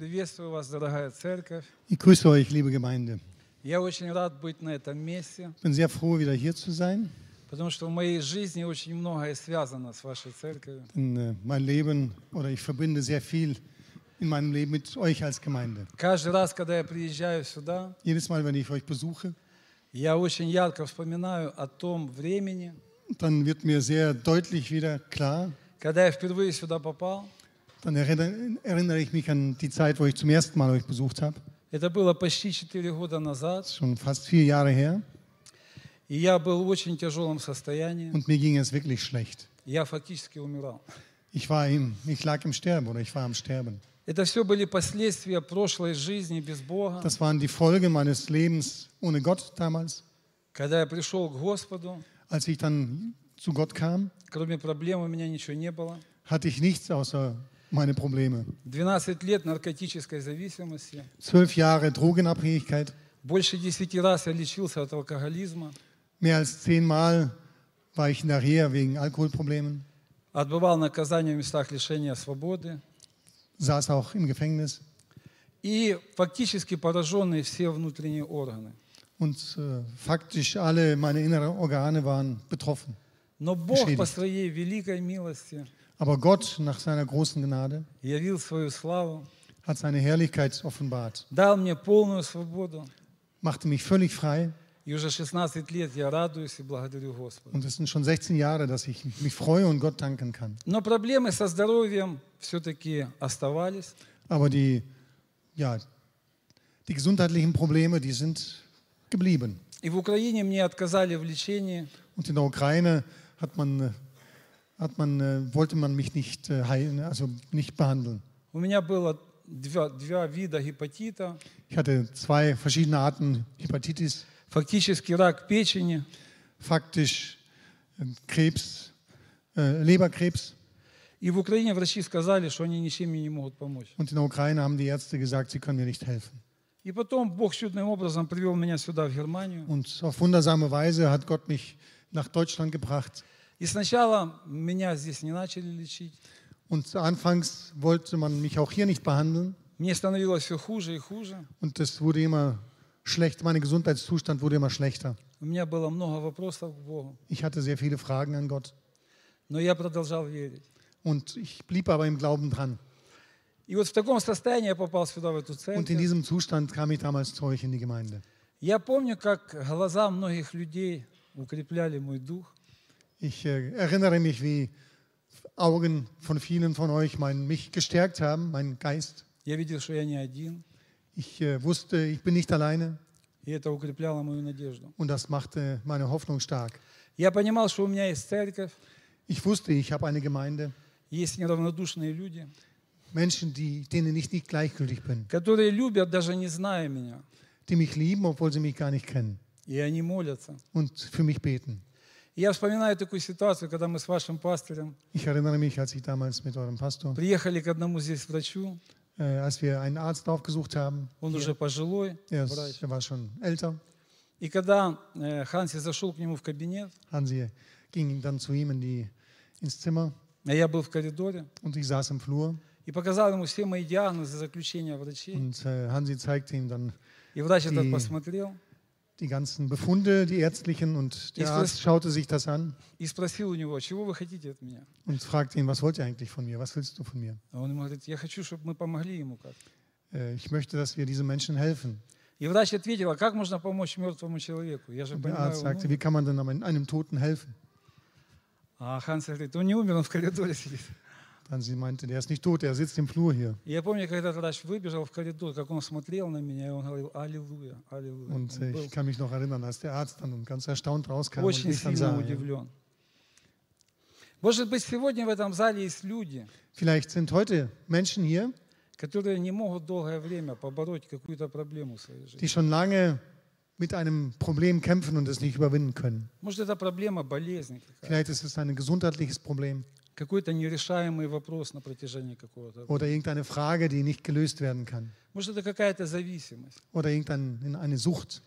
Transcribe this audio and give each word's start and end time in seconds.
Приветствую 0.00 0.48
вас, 0.48 0.66
дорогая 0.70 1.10
церковь. 1.10 1.66
Ich 1.90 1.98
grüße 1.98 2.26
euch, 2.26 2.48
liebe 2.48 2.70
Gemeinde. 2.70 3.20
Я 3.62 3.82
очень 3.82 4.10
рад 4.10 4.40
быть 4.40 4.62
на 4.62 4.70
этом 4.70 4.96
месте, 4.96 5.52
bin 5.62 5.74
sehr 5.74 5.90
froh, 5.90 6.18
wieder 6.18 6.32
hier 6.32 6.54
zu 6.54 6.70
sein. 6.70 7.10
потому 7.50 7.68
что 7.68 7.86
в 7.86 7.90
моей 7.90 8.18
жизни 8.22 8.64
очень 8.64 8.94
многое 8.94 9.34
связано 9.34 9.92
с 9.92 10.02
вашей 10.02 10.32
церковью. 10.32 10.82
Denn 10.94 11.18
äh, 11.18 11.34
mein 11.44 11.62
Leben 11.66 12.14
oder 12.32 12.48
ich 12.48 12.62
verbinde 12.62 13.02
sehr 13.02 13.20
viel 13.20 13.58
in 14.20 14.28
meinem 14.28 14.52
Leben 14.54 14.70
mit 14.70 14.96
euch 14.96 15.22
als 15.22 15.38
Gemeinde. 15.38 15.86
Каждый 15.98 16.32
раз, 16.32 16.54
когда 16.54 16.78
я 16.78 16.84
приезжаю 16.84 17.44
сюда, 17.44 17.94
Jedes 18.02 18.30
Mal, 18.30 18.42
wenn 18.42 18.54
ich 18.54 18.70
euch 18.70 18.84
besuche, 18.86 19.34
я 19.92 20.16
очень 20.16 20.48
ярко 20.48 20.86
вспоминаю 20.86 21.52
о 21.60 21.66
том 21.66 22.08
времени, 22.08 22.72
dann 23.18 23.44
wird 23.44 23.64
mir 23.64 23.82
sehr 23.82 24.14
deutlich 24.14 24.70
wieder 24.70 24.98
klar, 24.98 25.52
когда 25.78 26.06
я 26.06 26.10
впервые 26.10 26.52
сюда 26.52 26.78
попал. 26.78 27.28
dann 27.81 27.95
erinnere, 27.95 28.33
erinnere 28.63 28.99
ich 28.99 29.13
mich 29.13 29.29
an 29.29 29.57
die 29.59 29.69
Zeit, 29.69 29.99
wo 29.99 30.05
ich 30.05 30.15
zum 30.15 30.29
ersten 30.29 30.57
Mal 30.57 30.69
euch 30.71 30.85
besucht 30.85 31.21
habe. 31.21 31.35
Это 31.71 31.89
было 31.89 32.13
почти 32.13 32.51
4 32.51 32.91
года 32.93 33.19
назад, 33.19 33.67
Schon 33.67 33.97
fast 33.97 34.27
vier 34.27 34.45
Jahre 34.45 34.69
her. 34.71 35.01
и 36.07 36.17
я 36.17 36.37
был 36.39 36.63
в 36.63 36.67
очень 36.67 36.97
тяжелом 36.97 37.39
состоянии. 37.39 38.11
Und 38.11 38.27
mir 38.27 38.37
ging 38.37 38.57
es 38.57 38.71
wirklich 38.71 39.03
schlecht. 39.03 39.47
Я 39.65 39.83
фактически 39.85 40.39
умирал. 40.39 40.79
Ich, 41.33 41.49
war 41.49 41.67
im, 41.67 41.95
ich 42.05 42.23
lag 42.23 42.45
im 42.45 42.53
Sterben 42.53 42.87
oder 42.87 43.01
ich 43.01 43.13
war 43.13 43.23
am 43.23 43.33
Sterben. 43.33 43.79
Это 44.07 44.23
все 44.23 44.43
были 44.45 44.65
последствия 44.65 45.41
прошлой 45.41 45.95
жизни 45.95 46.39
без 46.39 46.61
Бога. 46.61 47.01
Das 47.01 47.19
waren 47.19 47.39
die 47.39 47.47
Folgen 47.47 47.91
meines 47.91 48.29
Lebens 48.29 48.87
ohne 49.01 49.19
Gott 49.21 49.51
damals. 49.57 50.03
Когда 50.53 50.79
я 50.79 50.85
пришел 50.85 51.29
к 51.29 51.33
Господу, 51.39 52.01
Als 52.29 52.47
ich 52.47 52.57
dann 52.57 53.15
zu 53.35 53.51
Gott 53.51 53.73
kam, 53.73 54.11
кроме 54.29 54.57
проблем 54.59 55.01
у 55.01 55.07
меня 55.07 55.27
ничего 55.27 55.55
не 55.57 55.71
было. 55.71 55.99
hatte 56.23 56.47
ich 56.47 56.61
nichts 56.61 56.89
außer 56.91 57.35
meine 57.71 57.93
Probleme. 57.93 58.45
12 58.65 59.23
лет 59.23 59.45
наркотической 59.45 60.19
зависимости. 60.21 61.03
Zwölf 61.19 61.55
Jahre 61.55 61.91
Drogenabhängigkeit. 61.91 62.93
Больше 63.23 63.57
10 63.57 63.99
раз 64.01 64.27
я 64.27 64.33
лечился 64.33 64.81
от 64.81 64.93
алкоголизма. 64.93 65.73
Mehr 66.19 66.37
als 66.37 66.61
zehnmal 66.61 67.31
war 67.95 68.09
ich 68.09 68.21
in 68.23 68.29
der 68.29 68.41
Reha 68.41 68.71
wegen 68.71 68.97
Alkoholproblemen. 68.97 69.83
Отбывал 70.33 70.77
наказание 70.77 71.33
в 71.33 71.37
местах 71.37 71.71
лишения 71.71 72.13
свободы. 72.15 72.79
Saß 73.57 73.89
auch 73.89 74.15
im 74.15 74.27
Gefängnis. 74.27 74.81
И 75.63 75.97
фактически 76.15 76.75
пораженные 76.75 77.41
все 77.41 77.69
внутренние 77.69 78.23
органы. 78.23 78.73
Und 79.17 79.37
äh, 79.57 79.81
faktisch 79.97 80.57
alle 80.57 80.95
meine 80.97 81.21
inneren 81.21 81.57
Organe 81.57 82.03
waren 82.03 82.41
betroffen. 82.49 82.95
Но 83.39 83.55
Бог 83.55 83.79
по 83.79 83.85
Beschädigt. 83.85 84.13
своей 84.13 84.49
великой 84.49 85.01
милости 85.01 85.65
Aber 85.99 86.17
Gott, 86.17 86.57
nach 86.59 86.79
seiner 86.79 87.05
großen 87.05 87.41
Gnade, 87.41 87.83
явил 88.01 88.37
свою 88.39 88.69
славу, 88.69 89.23
hat 89.65 89.77
seine 89.77 89.99
Herrlichkeit 89.99 90.63
offenbart, 90.63 91.25
дал 91.31 91.57
мне 91.57 91.75
полную 91.75 92.23
свободу. 92.23 92.85
machte 93.41 93.67
mich 93.67 93.83
völlig 93.83 94.13
frei. 94.13 94.51
И 94.85 94.93
уже 94.93 95.09
16 95.09 95.71
лет 95.71 95.95
я 95.95 96.11
радуюсь 96.11 96.59
и 96.59 96.63
благодарю 96.63 97.13
Господа. 97.13 97.55
Und 97.55 97.65
es 97.65 97.75
sind 97.75 97.89
schon 97.89 98.03
16 98.03 98.35
Jahre, 98.35 98.67
dass 98.67 98.87
ich 98.87 99.03
mich 99.19 99.33
freue 99.33 99.65
und 99.67 99.79
Gott 99.79 99.99
danken 99.99 100.31
kann. 100.31 100.57
Но 100.65 100.81
проблемы 100.81 101.31
со 101.31 101.47
здоровьем 101.47 102.19
все-таки 102.39 103.07
оставались. 103.19 103.95
Aber 104.27 104.49
die, 104.49 104.83
ja, 105.55 105.79
die 106.87 106.93
gesundheitlichen 106.93 107.53
Probleme, 107.53 107.99
die 107.99 108.11
sind 108.11 108.63
geblieben. 109.09 109.59
И 109.81 109.89
в 109.89 109.97
Украине 109.97 110.43
мне 110.43 110.63
отказали 110.63 111.15
в 111.15 111.23
лечении. 111.23 111.87
Und 112.15 112.29
in 112.29 112.35
der 112.35 112.43
Ukraine 112.43 113.03
hat 113.39 113.57
man, 113.57 113.79
äh, 113.81 113.89
hat 114.79 114.97
man, 114.97 115.19
äh, 115.19 115.53
wollte 115.53 115.75
man 115.75 115.95
mich 115.95 116.13
nicht 116.13 116.49
äh, 116.49 116.63
heilen, 116.63 116.99
also 116.99 117.29
nicht 117.51 117.75
behandeln. 117.75 118.21
У 118.51 118.59
меня 118.59 118.81
было 118.81 119.19
два, 119.45 119.89
два 119.89 120.27
вида 120.27 120.61
гепатита, 120.61 121.37
Ich 121.69 121.77
hatte 121.77 122.09
zwei 122.13 122.55
verschiedene 122.55 122.99
Arten 122.99 123.45
Hepatitis, 123.57 124.25
фактически 124.49 125.13
рак 125.13 125.47
печени. 125.47 126.03
faktisch 126.59 127.37
äh, 127.99 128.05
Krebs, 128.27 128.93
äh, 129.55 129.83
Leberkrebs. 129.83 130.53
И 131.21 131.31
в 131.31 131.39
Украине 131.39 131.73
врачи 131.73 132.01
сказали, 132.01 132.49
что 132.49 132.65
они 132.65 132.79
ничем 132.79 133.09
мне 133.09 133.21
не 133.21 133.29
могут 133.29 133.57
помочь. 133.57 133.87
Und 133.97 134.11
in 134.11 134.15
der 134.15 134.23
Ukraine 134.23 134.61
haben 134.61 134.77
die 134.77 134.85
Ärzte 134.85 135.17
gesagt, 135.17 135.51
sie 135.51 135.59
können 135.59 135.79
mir 135.79 135.85
nicht 135.85 136.05
helfen. 136.05 136.39
И 136.83 136.91
потом 136.91 137.31
Бог 137.35 137.55
чудным 137.55 137.87
образом 137.87 138.27
привел 138.27 138.53
меня 138.55 138.77
сюда, 138.77 139.07
в 139.07 139.13
Германию. 139.13 139.65
Und 139.67 140.03
auf 140.03 140.19
wundersame 140.19 140.69
Weise 140.69 141.09
hat 141.09 141.25
Gott 141.25 141.47
mich 141.47 141.77
nach 142.11 142.27
Deutschland 142.27 142.71
gebracht. 142.71 143.23
И 143.59 143.65
сначала 143.65 144.41
меня 144.45 144.95
здесь 144.95 145.23
не 145.23 145.31
начали 145.31 145.67
лечить. 145.69 146.13
Und 146.67 146.95
anfangs 146.95 147.71
wollte 147.75 148.17
man 148.17 148.41
mich 148.41 148.57
auch 148.57 148.71
hier 148.71 148.85
nicht 148.85 149.03
behandeln. 149.03 149.55
Мне 149.77 149.93
становилось 149.93 150.43
все 150.45 150.57
хуже 150.57 150.95
и 150.95 150.97
хуже. 150.99 151.45
Und 151.61 151.79
es 151.79 152.01
wurde 152.01 152.21
immer 152.21 152.59
schlecht, 153.03 153.43
mein 153.43 153.59
Gesundheitszustand 153.61 154.41
wurde 154.41 154.55
immer 154.55 154.69
schlechter. 154.69 155.15
У 155.41 155.45
меня 155.45 155.65
было 155.65 155.89
много 155.89 156.21
вопросов 156.21 156.73
к 156.73 156.79
Богу. 156.79 157.17
Ich 157.29 157.43
hatte 157.43 157.61
sehr 157.61 157.77
viele 157.77 157.97
Fragen 157.97 158.35
an 158.35 158.47
Gott. 158.47 158.73
Но 159.49 159.59
я 159.59 159.75
продолжал 159.75 160.25
верить. 160.25 160.63
Und 161.03 161.37
ich 161.37 161.63
blieb 161.67 161.87
aber 161.87 162.07
im 162.07 162.17
Glauben 162.17 162.49
dran. 162.49 162.79
И 163.67 163.75
вот 163.75 163.87
в 163.87 163.93
таком 163.93 164.19
состоянии 164.19 164.67
я 164.67 164.75
попал 164.75 165.05
сюда, 165.07 165.31
в 165.31 165.37
эту 165.37 165.53
Und 165.53 165.57
in 165.57 165.59
церковь. 165.59 165.97
diesem 165.97 166.23
Zustand 166.23 166.71
kam 166.73 166.91
ich 166.91 166.99
damals 166.99 167.33
zu 167.33 167.45
euch 167.45 167.63
in 167.63 167.71
die 167.71 167.79
Gemeinde. 167.79 168.21
Я 168.59 168.79
помню, 168.79 169.17
как 169.17 169.55
глаза 169.67 170.09
многих 170.09 170.53
людей 170.53 171.05
укрепляли 171.35 171.99
мой 171.99 172.19
дух. 172.19 172.55
Ich 173.19 173.45
äh, 173.45 173.69
erinnere 173.71 174.19
mich, 174.19 174.41
wie 174.41 174.69
Augen 175.55 176.07
von 176.19 176.39
vielen 176.39 176.75
von 176.75 176.89
euch 176.89 177.17
mein, 177.17 177.47
mich 177.47 177.71
gestärkt 177.71 178.19
haben, 178.21 178.51
meinen 178.51 178.77
Geist. 178.79 179.23
Я 179.45 179.55
видел, 179.57 179.79
что 179.79 179.93
я 179.93 180.03
не 180.05 180.17
один. 180.17 180.63
Ich 181.15 181.39
äh, 181.41 181.61
wusste, 181.63 181.97
ich 182.05 182.21
bin 182.23 182.33
nicht 182.33 182.51
alleine 182.51 182.97
И 183.45 183.51
это 183.51 183.71
укрепляло 183.71 184.21
мою 184.23 184.41
надежду. 184.41 184.91
und 184.97 185.07
das 185.07 185.29
machte 185.29 185.79
meine 185.85 186.09
Hoffnung 186.09 186.39
stark. 186.39 186.79
Я 187.17 187.31
понимал, 187.31 187.69
что 187.69 187.83
у 187.85 187.87
меня 187.87 188.05
есть 188.07 188.27
церковь, 188.27 188.71
Ich 189.27 189.43
wusste, 189.45 189.71
ich 189.71 189.91
habe 189.91 190.07
eine 190.07 190.19
Gemeinde, 190.21 190.71
есть 191.09 191.37
неравнодушные 191.37 192.11
люди, 192.11 192.45
Menschen, 193.13 193.53
die, 193.53 193.83
denen 193.87 194.15
ich 194.15 194.31
nicht 194.31 194.47
gleichgültig 194.49 195.01
bin, 195.03 195.25
которые 195.29 195.69
любят, 195.71 196.09
даже 196.09 196.35
не 196.35 196.47
зная 196.47 196.89
меня. 196.89 197.21
die 197.69 197.75
mich 197.77 197.95
lieben, 197.95 198.25
obwohl 198.25 198.51
sie 198.51 198.59
mich 198.59 198.75
gar 198.75 198.91
nicht 198.91 199.07
kennen 199.07 199.39
И 199.67 199.79
они 199.79 200.01
молятся. 200.01 200.55
und 200.73 200.91
für 200.99 201.23
mich 201.23 201.41
beten. 201.41 201.81
Я 202.36 202.52
вспоминаю 202.52 202.96
такую 202.96 203.20
ситуацию, 203.20 203.68
когда 203.68 203.88
мы 203.88 203.98
с 203.98 204.06
вашим 204.08 204.38
пастором 204.38 204.96
Ich 205.12 205.26
erinnere 205.26 205.58
mich, 205.58 205.78
als 205.78 205.94
ich 205.94 206.02
damals 206.02 206.44
mit 206.44 206.56
eurem 206.56 206.78
Pastor, 206.78 207.14
приехали 207.14 207.60
к 207.60 207.68
одному 207.68 207.98
здесь 208.00 208.26
врачу. 208.28 208.78
äh, 209.18 209.38
als 209.38 209.60
wir 209.60 209.80
einen 209.80 209.98
Arzt 209.98 210.28
aufgesucht 210.28 210.76
haben, 210.76 211.08
Он 211.20 211.34
уже 211.34 211.54
пожилой 211.54 212.18
er, 212.30 212.46
врач. 212.48 212.80
er 212.82 212.88
war 212.88 213.00
schon 213.00 213.30
älter, 213.42 213.74
И 214.38 214.48
когда 214.48 214.96
э, 215.16 215.44
Ханси 215.44 215.78
зашел 215.78 216.12
к 216.14 216.18
нему 216.18 216.36
в 216.36 216.42
кабинет, 216.42 216.90
Hansi 217.10 217.50
ging 217.92 218.22
dann 218.22 218.38
zu 218.38 218.52
ihm 218.54 218.70
in 218.70 218.80
die, 218.80 219.08
ins 219.60 219.78
Zimmer. 219.80 220.12
а 220.46 220.54
я 220.54 220.68
был 220.68 220.82
в 220.82 220.88
коридоре, 220.90 221.44
und 221.62 221.76
ich 221.76 221.86
saß 221.86 222.10
im 222.12 222.20
Flur. 222.20 222.56
И 222.86 222.92
показал 222.92 223.30
ему 223.32 223.44
все 223.44 223.66
мои 223.66 223.84
диагнозы, 223.84 224.38
заключения 224.38 224.96
врачей. 224.96 225.34
und 225.36 225.62
äh, 225.66 225.88
Hansi 225.90 226.16
zeigte 226.16 226.56
ihm 226.56 226.68
dann 226.68 226.92
И 227.34 227.42
врач 227.42 227.66
этот 227.66 227.84
И- 227.84 227.90
посмотрел 227.90 228.54
die 229.19 229.27
ganzen 229.27 229.69
Befunde, 229.69 230.25
die 230.25 230.39
ärztlichen 230.39 230.95
und 230.97 231.37
der 231.37 231.45
Ist 231.45 231.49
Arzt 231.49 231.73
das- 231.75 231.81
schaute 231.81 232.11
sich 232.11 232.27
das 232.27 232.47
an 232.47 232.75
и 232.99 233.05
спросил 233.07 233.49
у 233.49 233.55
него, 233.55 233.79
чего 233.79 234.03
вы 234.05 234.13
хотите 234.13 234.51
от 234.51 234.61
меня? 234.61 234.85
und 235.05 235.21
fragte 235.23 235.57
ihn, 235.57 235.67
was 235.67 235.81
wollt 235.81 235.97
ihr 235.97 236.05
eigentlich 236.05 236.29
von 236.29 236.45
mir, 236.45 236.59
was 236.59 236.75
willst 236.75 236.97
du 236.99 237.03
von 237.03 237.19
mir? 237.21 237.37
А 237.53 237.61
он 237.61 237.71
ему 237.71 237.81
говорит, 237.83 238.03
я 238.07 238.17
хочу, 238.17 238.43
чтобы 238.43 238.65
мы 238.65 238.75
помогли 238.75 239.17
ему 239.17 239.37
как. 239.37 239.53
Äh, 240.11 240.35
ich 240.35 240.51
möchte, 240.51 240.75
dass 240.77 240.97
wir 240.97 241.05
diesen 241.05 241.25
Menschen 241.25 241.55
helfen. 241.55 242.01
И 242.39 242.47
врач 242.47 242.73
ответил, 242.73 243.09
а 243.11 243.15
как 243.15 243.33
можно 243.33 243.57
помочь 243.59 243.95
мертвому 243.95 244.37
человеку? 244.39 244.91
Я 244.91 245.05
же 245.05 245.15
Und 245.15 245.21
der 245.23 245.31
понимаю, 245.31 245.47
Arzt 245.47 245.59
он 245.59 245.63
sagte, 245.63 245.87
умер». 245.87 245.89
wie 245.91 245.97
kann 245.97 246.11
man 246.13 246.25
denn 246.25 246.37
einem, 246.37 246.63
einem 246.63 246.85
Toten 246.85 247.17
helfen? 247.17 247.55
А 248.77 248.99
Ханси 248.99 249.27
говорит, 249.31 249.55
он 249.55 249.65
не 249.65 249.75
умер, 249.75 249.95
он 249.95 250.03
в 250.03 250.09
коридоре 250.09 250.53
сидит. 250.53 250.81
Hansi 251.49 251.75
meinte, 251.75 252.07
der 252.07 252.17
ist 252.17 252.29
nicht 252.29 252.43
tot, 252.43 252.63
der 252.63 252.73
sitzt 252.73 252.97
im 252.97 253.07
Flur 253.07 253.31
hier. 253.31 253.55
И 253.65 253.73
я 253.73 253.83
помню, 253.83 254.07
когда 254.07 254.31
врач 254.31 254.63
выбежал 254.63 255.05
в 255.05 255.11
коридор, 255.11 255.53
как 255.53 255.69
он 255.69 255.81
смотрел 255.81 256.27
на 256.27 256.39
меня, 256.39 256.67
и 256.67 256.69
он 256.69 256.83
говорил, 256.83 257.11
аллилуйя, 257.13 257.75
аллилуйя. 257.89 258.33
Und 258.33 258.51
Он 258.59 258.63
äh, 258.63 258.71
был 258.71 258.83
ich 258.85 258.91
kann 258.91 259.05
mich 259.05 259.19
noch 259.19 259.31
erinnern, 259.31 259.63
als 259.63 259.79
der 259.79 259.93
Arzt 259.93 260.21
dann 260.21 260.43
ganz 260.43 260.67
erstaunt 260.67 261.07
rauskam 261.07 261.41
und 261.41 261.45
очень 261.45 261.69
ich 261.69 261.83
dann 261.83 261.95
сильно 261.95 262.13
sah, 262.13 262.19
ja. 262.19 262.25
удивлен. 262.25 262.67
Может 264.41 264.69
быть, 264.69 264.83
сегодня 264.83 265.25
в 265.25 265.29
этом 265.29 265.53
зале 265.53 265.83
есть 265.83 266.03
люди, 266.03 266.47
vielleicht 266.73 267.11
sind 267.11 267.31
heute 267.31 267.69
Menschen 267.87 268.23
hier, 268.23 268.51
которые 268.97 269.37
не 269.39 269.51
могут 269.51 269.85
долгое 269.85 270.19
время 270.19 270.55
побороть 270.55 271.07
какую-то 271.07 271.47
проблему 271.47 271.97
в 271.97 272.01
своей 272.01 272.25
жизни. 272.25 272.39
die 272.39 272.49
schon 272.49 272.69
lange 272.69 273.19
mit 273.77 273.93
einem 273.93 274.33
Problem 274.39 274.81
kämpfen 274.81 275.17
und 275.17 275.27
es 275.27 275.41
nicht 275.41 275.57
überwinden 275.57 275.93
können. 275.93 276.29
Может, 276.41 276.61
это 276.61 276.75
проблема 276.75 277.23
болезни 277.23 277.79
какая-то, 277.79 278.07
Vielleicht 278.07 278.29
ist 278.29 278.43
es 278.43 278.57
ein 278.57 278.75
gesundheitliches 278.75 279.37
Problem 279.37 279.85
какой-то 280.19 280.53
нерешаемый 280.53 281.27
вопрос 281.27 281.73
на 281.73 281.81
протяжении 281.81 282.35
какого-то. 282.35 282.85
oder 282.87 283.07
irgendeine 283.07 283.43
Frage, 283.43 283.89
die 283.89 284.03
nicht 284.03 284.23
gelöst 284.23 284.61
werden 284.61 284.85
kann 284.85 285.11
Может, 285.33 285.57
это 285.57 285.63
какая-то 285.63 286.05
зависимость. 286.07 286.79
oder 286.93 287.09
irgendeine 287.09 287.97
Sucht. 287.97 288.41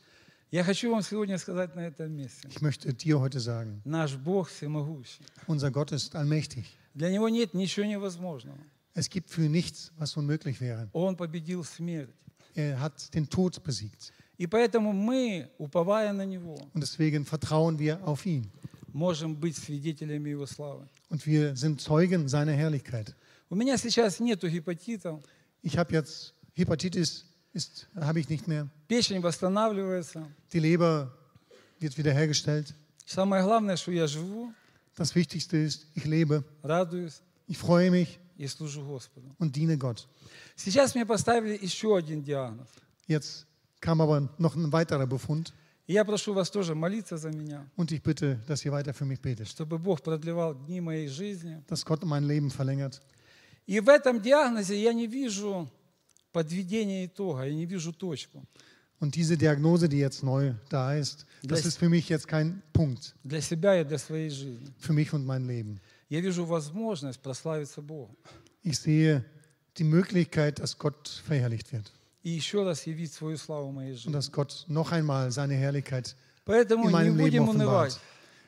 Я 0.51 0.65
хочу 0.65 0.91
вам 0.91 1.03
сегодня 1.03 1.37
сказать 1.37 1.75
на 1.77 1.81
этом 1.87 2.11
месте. 2.13 2.49
Ich 2.49 2.63
möchte 2.63 2.93
dir 2.95 3.21
heute 3.21 3.39
sagen, 3.41 3.83
Наш 3.85 4.15
Бог 4.17 4.49
всемогущий. 4.49 5.23
unser 5.47 5.71
Gott 5.71 5.93
ist 5.93 6.15
allmächtig. 6.17 6.65
Для 6.95 7.11
Него 7.11 7.29
нет 7.29 7.53
ничего 7.55 7.85
невозможного. 7.85 8.57
Es 8.95 9.11
gibt 9.11 9.29
für 9.31 9.45
ihn 9.45 9.53
nichts, 9.53 9.93
was 9.99 10.17
unmöglich 10.17 10.61
wäre. 10.61 10.89
Он 10.93 11.17
победил 11.17 11.63
смерть. 11.65 12.09
Er 12.55 12.81
hat 12.81 13.15
den 13.15 13.29
Tod 13.29 13.63
besiegt. 13.63 14.13
И 14.39 14.47
поэтому 14.47 14.93
мы, 14.93 15.51
уповая 15.59 16.13
на 16.15 16.25
Него, 16.25 16.55
Und 16.73 16.81
deswegen 16.83 17.25
vertrauen 17.27 17.79
wir 17.79 18.03
auf 18.07 18.25
ihn. 18.25 18.51
можем 18.93 19.35
быть 19.35 19.57
свидетелями 19.57 20.31
Его 20.31 20.47
славы. 20.47 20.89
Und 21.11 21.25
wir 21.27 21.57
sind 21.57 21.81
Zeugen 21.81 22.29
seiner 22.29 22.53
Herrlichkeit. 22.53 23.15
У 23.51 23.55
меня 23.55 23.77
сейчас 23.79 24.21
нету 24.21 24.49
гепатита, 24.49 25.21
Ich 25.63 25.77
habe 25.79 25.93
jetzt 25.95 26.35
Hepatitis, 26.55 27.25
ist, 27.53 27.89
habe 27.95 28.21
ich 28.21 28.29
nicht 28.29 28.47
mehr. 28.47 28.69
печень 28.89 29.21
восстанавливается. 29.23 30.27
Die 30.53 30.61
Leber 30.61 31.13
wird 31.81 31.97
wiederhergestellt. 31.97 32.75
Самое 33.07 33.43
главное, 33.43 33.77
что 33.77 33.91
я 33.91 34.07
живу, 34.07 34.53
Das 34.97 35.15
Wichtigste 35.15 35.57
ist, 35.57 35.87
ich 35.95 36.05
lebe, 36.05 36.45
радуюсь 36.63 37.21
ich 37.47 37.57
freue 37.57 37.91
mich 37.91 38.19
и 38.37 38.47
служу 38.47 38.85
Господу. 38.85 39.35
und 39.39 39.55
diene 39.57 39.79
Gott. 39.79 40.07
Сейчас 40.57 40.95
мне 40.95 41.07
поставили 41.07 41.57
еще 41.63 41.97
один 41.97 42.23
диагноз. 42.23 42.69
Jetzt 43.07 43.47
kam 43.81 44.01
aber 44.03 44.29
noch 44.39 44.55
ein 44.57 44.71
weiterer 44.73 45.07
Befund 45.07 45.55
И 45.86 45.94
я 45.94 46.06
прошу 46.06 46.34
вас 46.34 46.50
тоже 46.50 46.76
молиться 46.76 47.18
за 47.18 47.30
меня, 47.30 47.68
und 47.76 47.92
ich 47.92 48.02
bitte, 48.02 48.40
dass 48.48 48.64
ihr 48.64 48.72
weiter 48.72 48.94
für 48.94 49.06
mich 49.06 49.20
betet, 49.20 49.48
чтобы 49.50 49.78
Бог 49.78 50.02
продлевал 50.02 50.56
дни 50.66 50.80
моей 50.80 51.08
жизни. 51.08 51.62
dass 51.68 51.84
Gott 51.84 52.04
mein 52.06 52.24
Leben 52.24 52.50
verlängert. 52.50 53.02
И 53.68 53.80
в 53.80 53.90
этом 53.90 54.22
диагнозе 54.22 54.82
я 54.82 54.94
не 54.94 55.08
вижу 55.08 55.70
подведения 56.32 57.06
итога, 57.06 57.44
я 57.44 57.54
не 57.54 57.66
вижу 57.66 57.92
точку. 57.94 58.46
Und 59.00 59.16
diese 59.16 59.36
Diagnose, 59.38 59.90
die 59.90 59.98
jetzt 60.00 60.24
neu 60.24 60.54
da 60.70 60.96
ist, 60.96 61.26
das 61.44 61.66
ist 61.66 61.78
für 61.78 61.90
mich 61.90 62.08
jetzt 62.08 62.26
kein 62.28 62.62
Punkt, 62.72 63.14
Для 63.26 63.42
себя 63.42 63.80
и 63.82 63.84
для 63.84 63.98
своей 63.98 64.30
жизни. 64.30 64.72
für 64.80 64.94
mich 64.94 65.12
und 65.14 65.26
mein 65.26 65.46
Leben. 65.46 65.80
Я 66.10 66.22
вижу 66.22 66.46
возможность 66.46 67.20
прославиться 67.22 67.82
Богу. 67.82 68.16
Ich 68.64 68.80
sehe 68.80 69.26
die 69.78 69.84
Möglichkeit, 69.84 70.60
dass 70.60 70.78
Gott 70.78 71.22
verherrlicht 71.26 71.74
wird 71.74 71.92
И 72.23 72.31
еще 72.31 72.65
раз 72.65 72.87
явить 72.87 73.13
свою 73.13 73.37
славу 73.39 73.71
в 73.71 73.75
моей 73.75 73.93
und 73.93 73.97
жизни. 73.99 74.13
dass 74.13 74.31
Gott 74.33 74.65
noch 74.69 74.91
einmal 74.93 75.31
seine 75.31 75.55
Herrlichkeit 75.55 76.15
Поэтому 76.45 76.85
in 76.85 76.89
не 76.89 76.93
meinem 76.93 77.17
Leben 77.17 77.25
будем 77.25 77.49
унывать. 77.49 77.93
offenbart. 77.95 78.01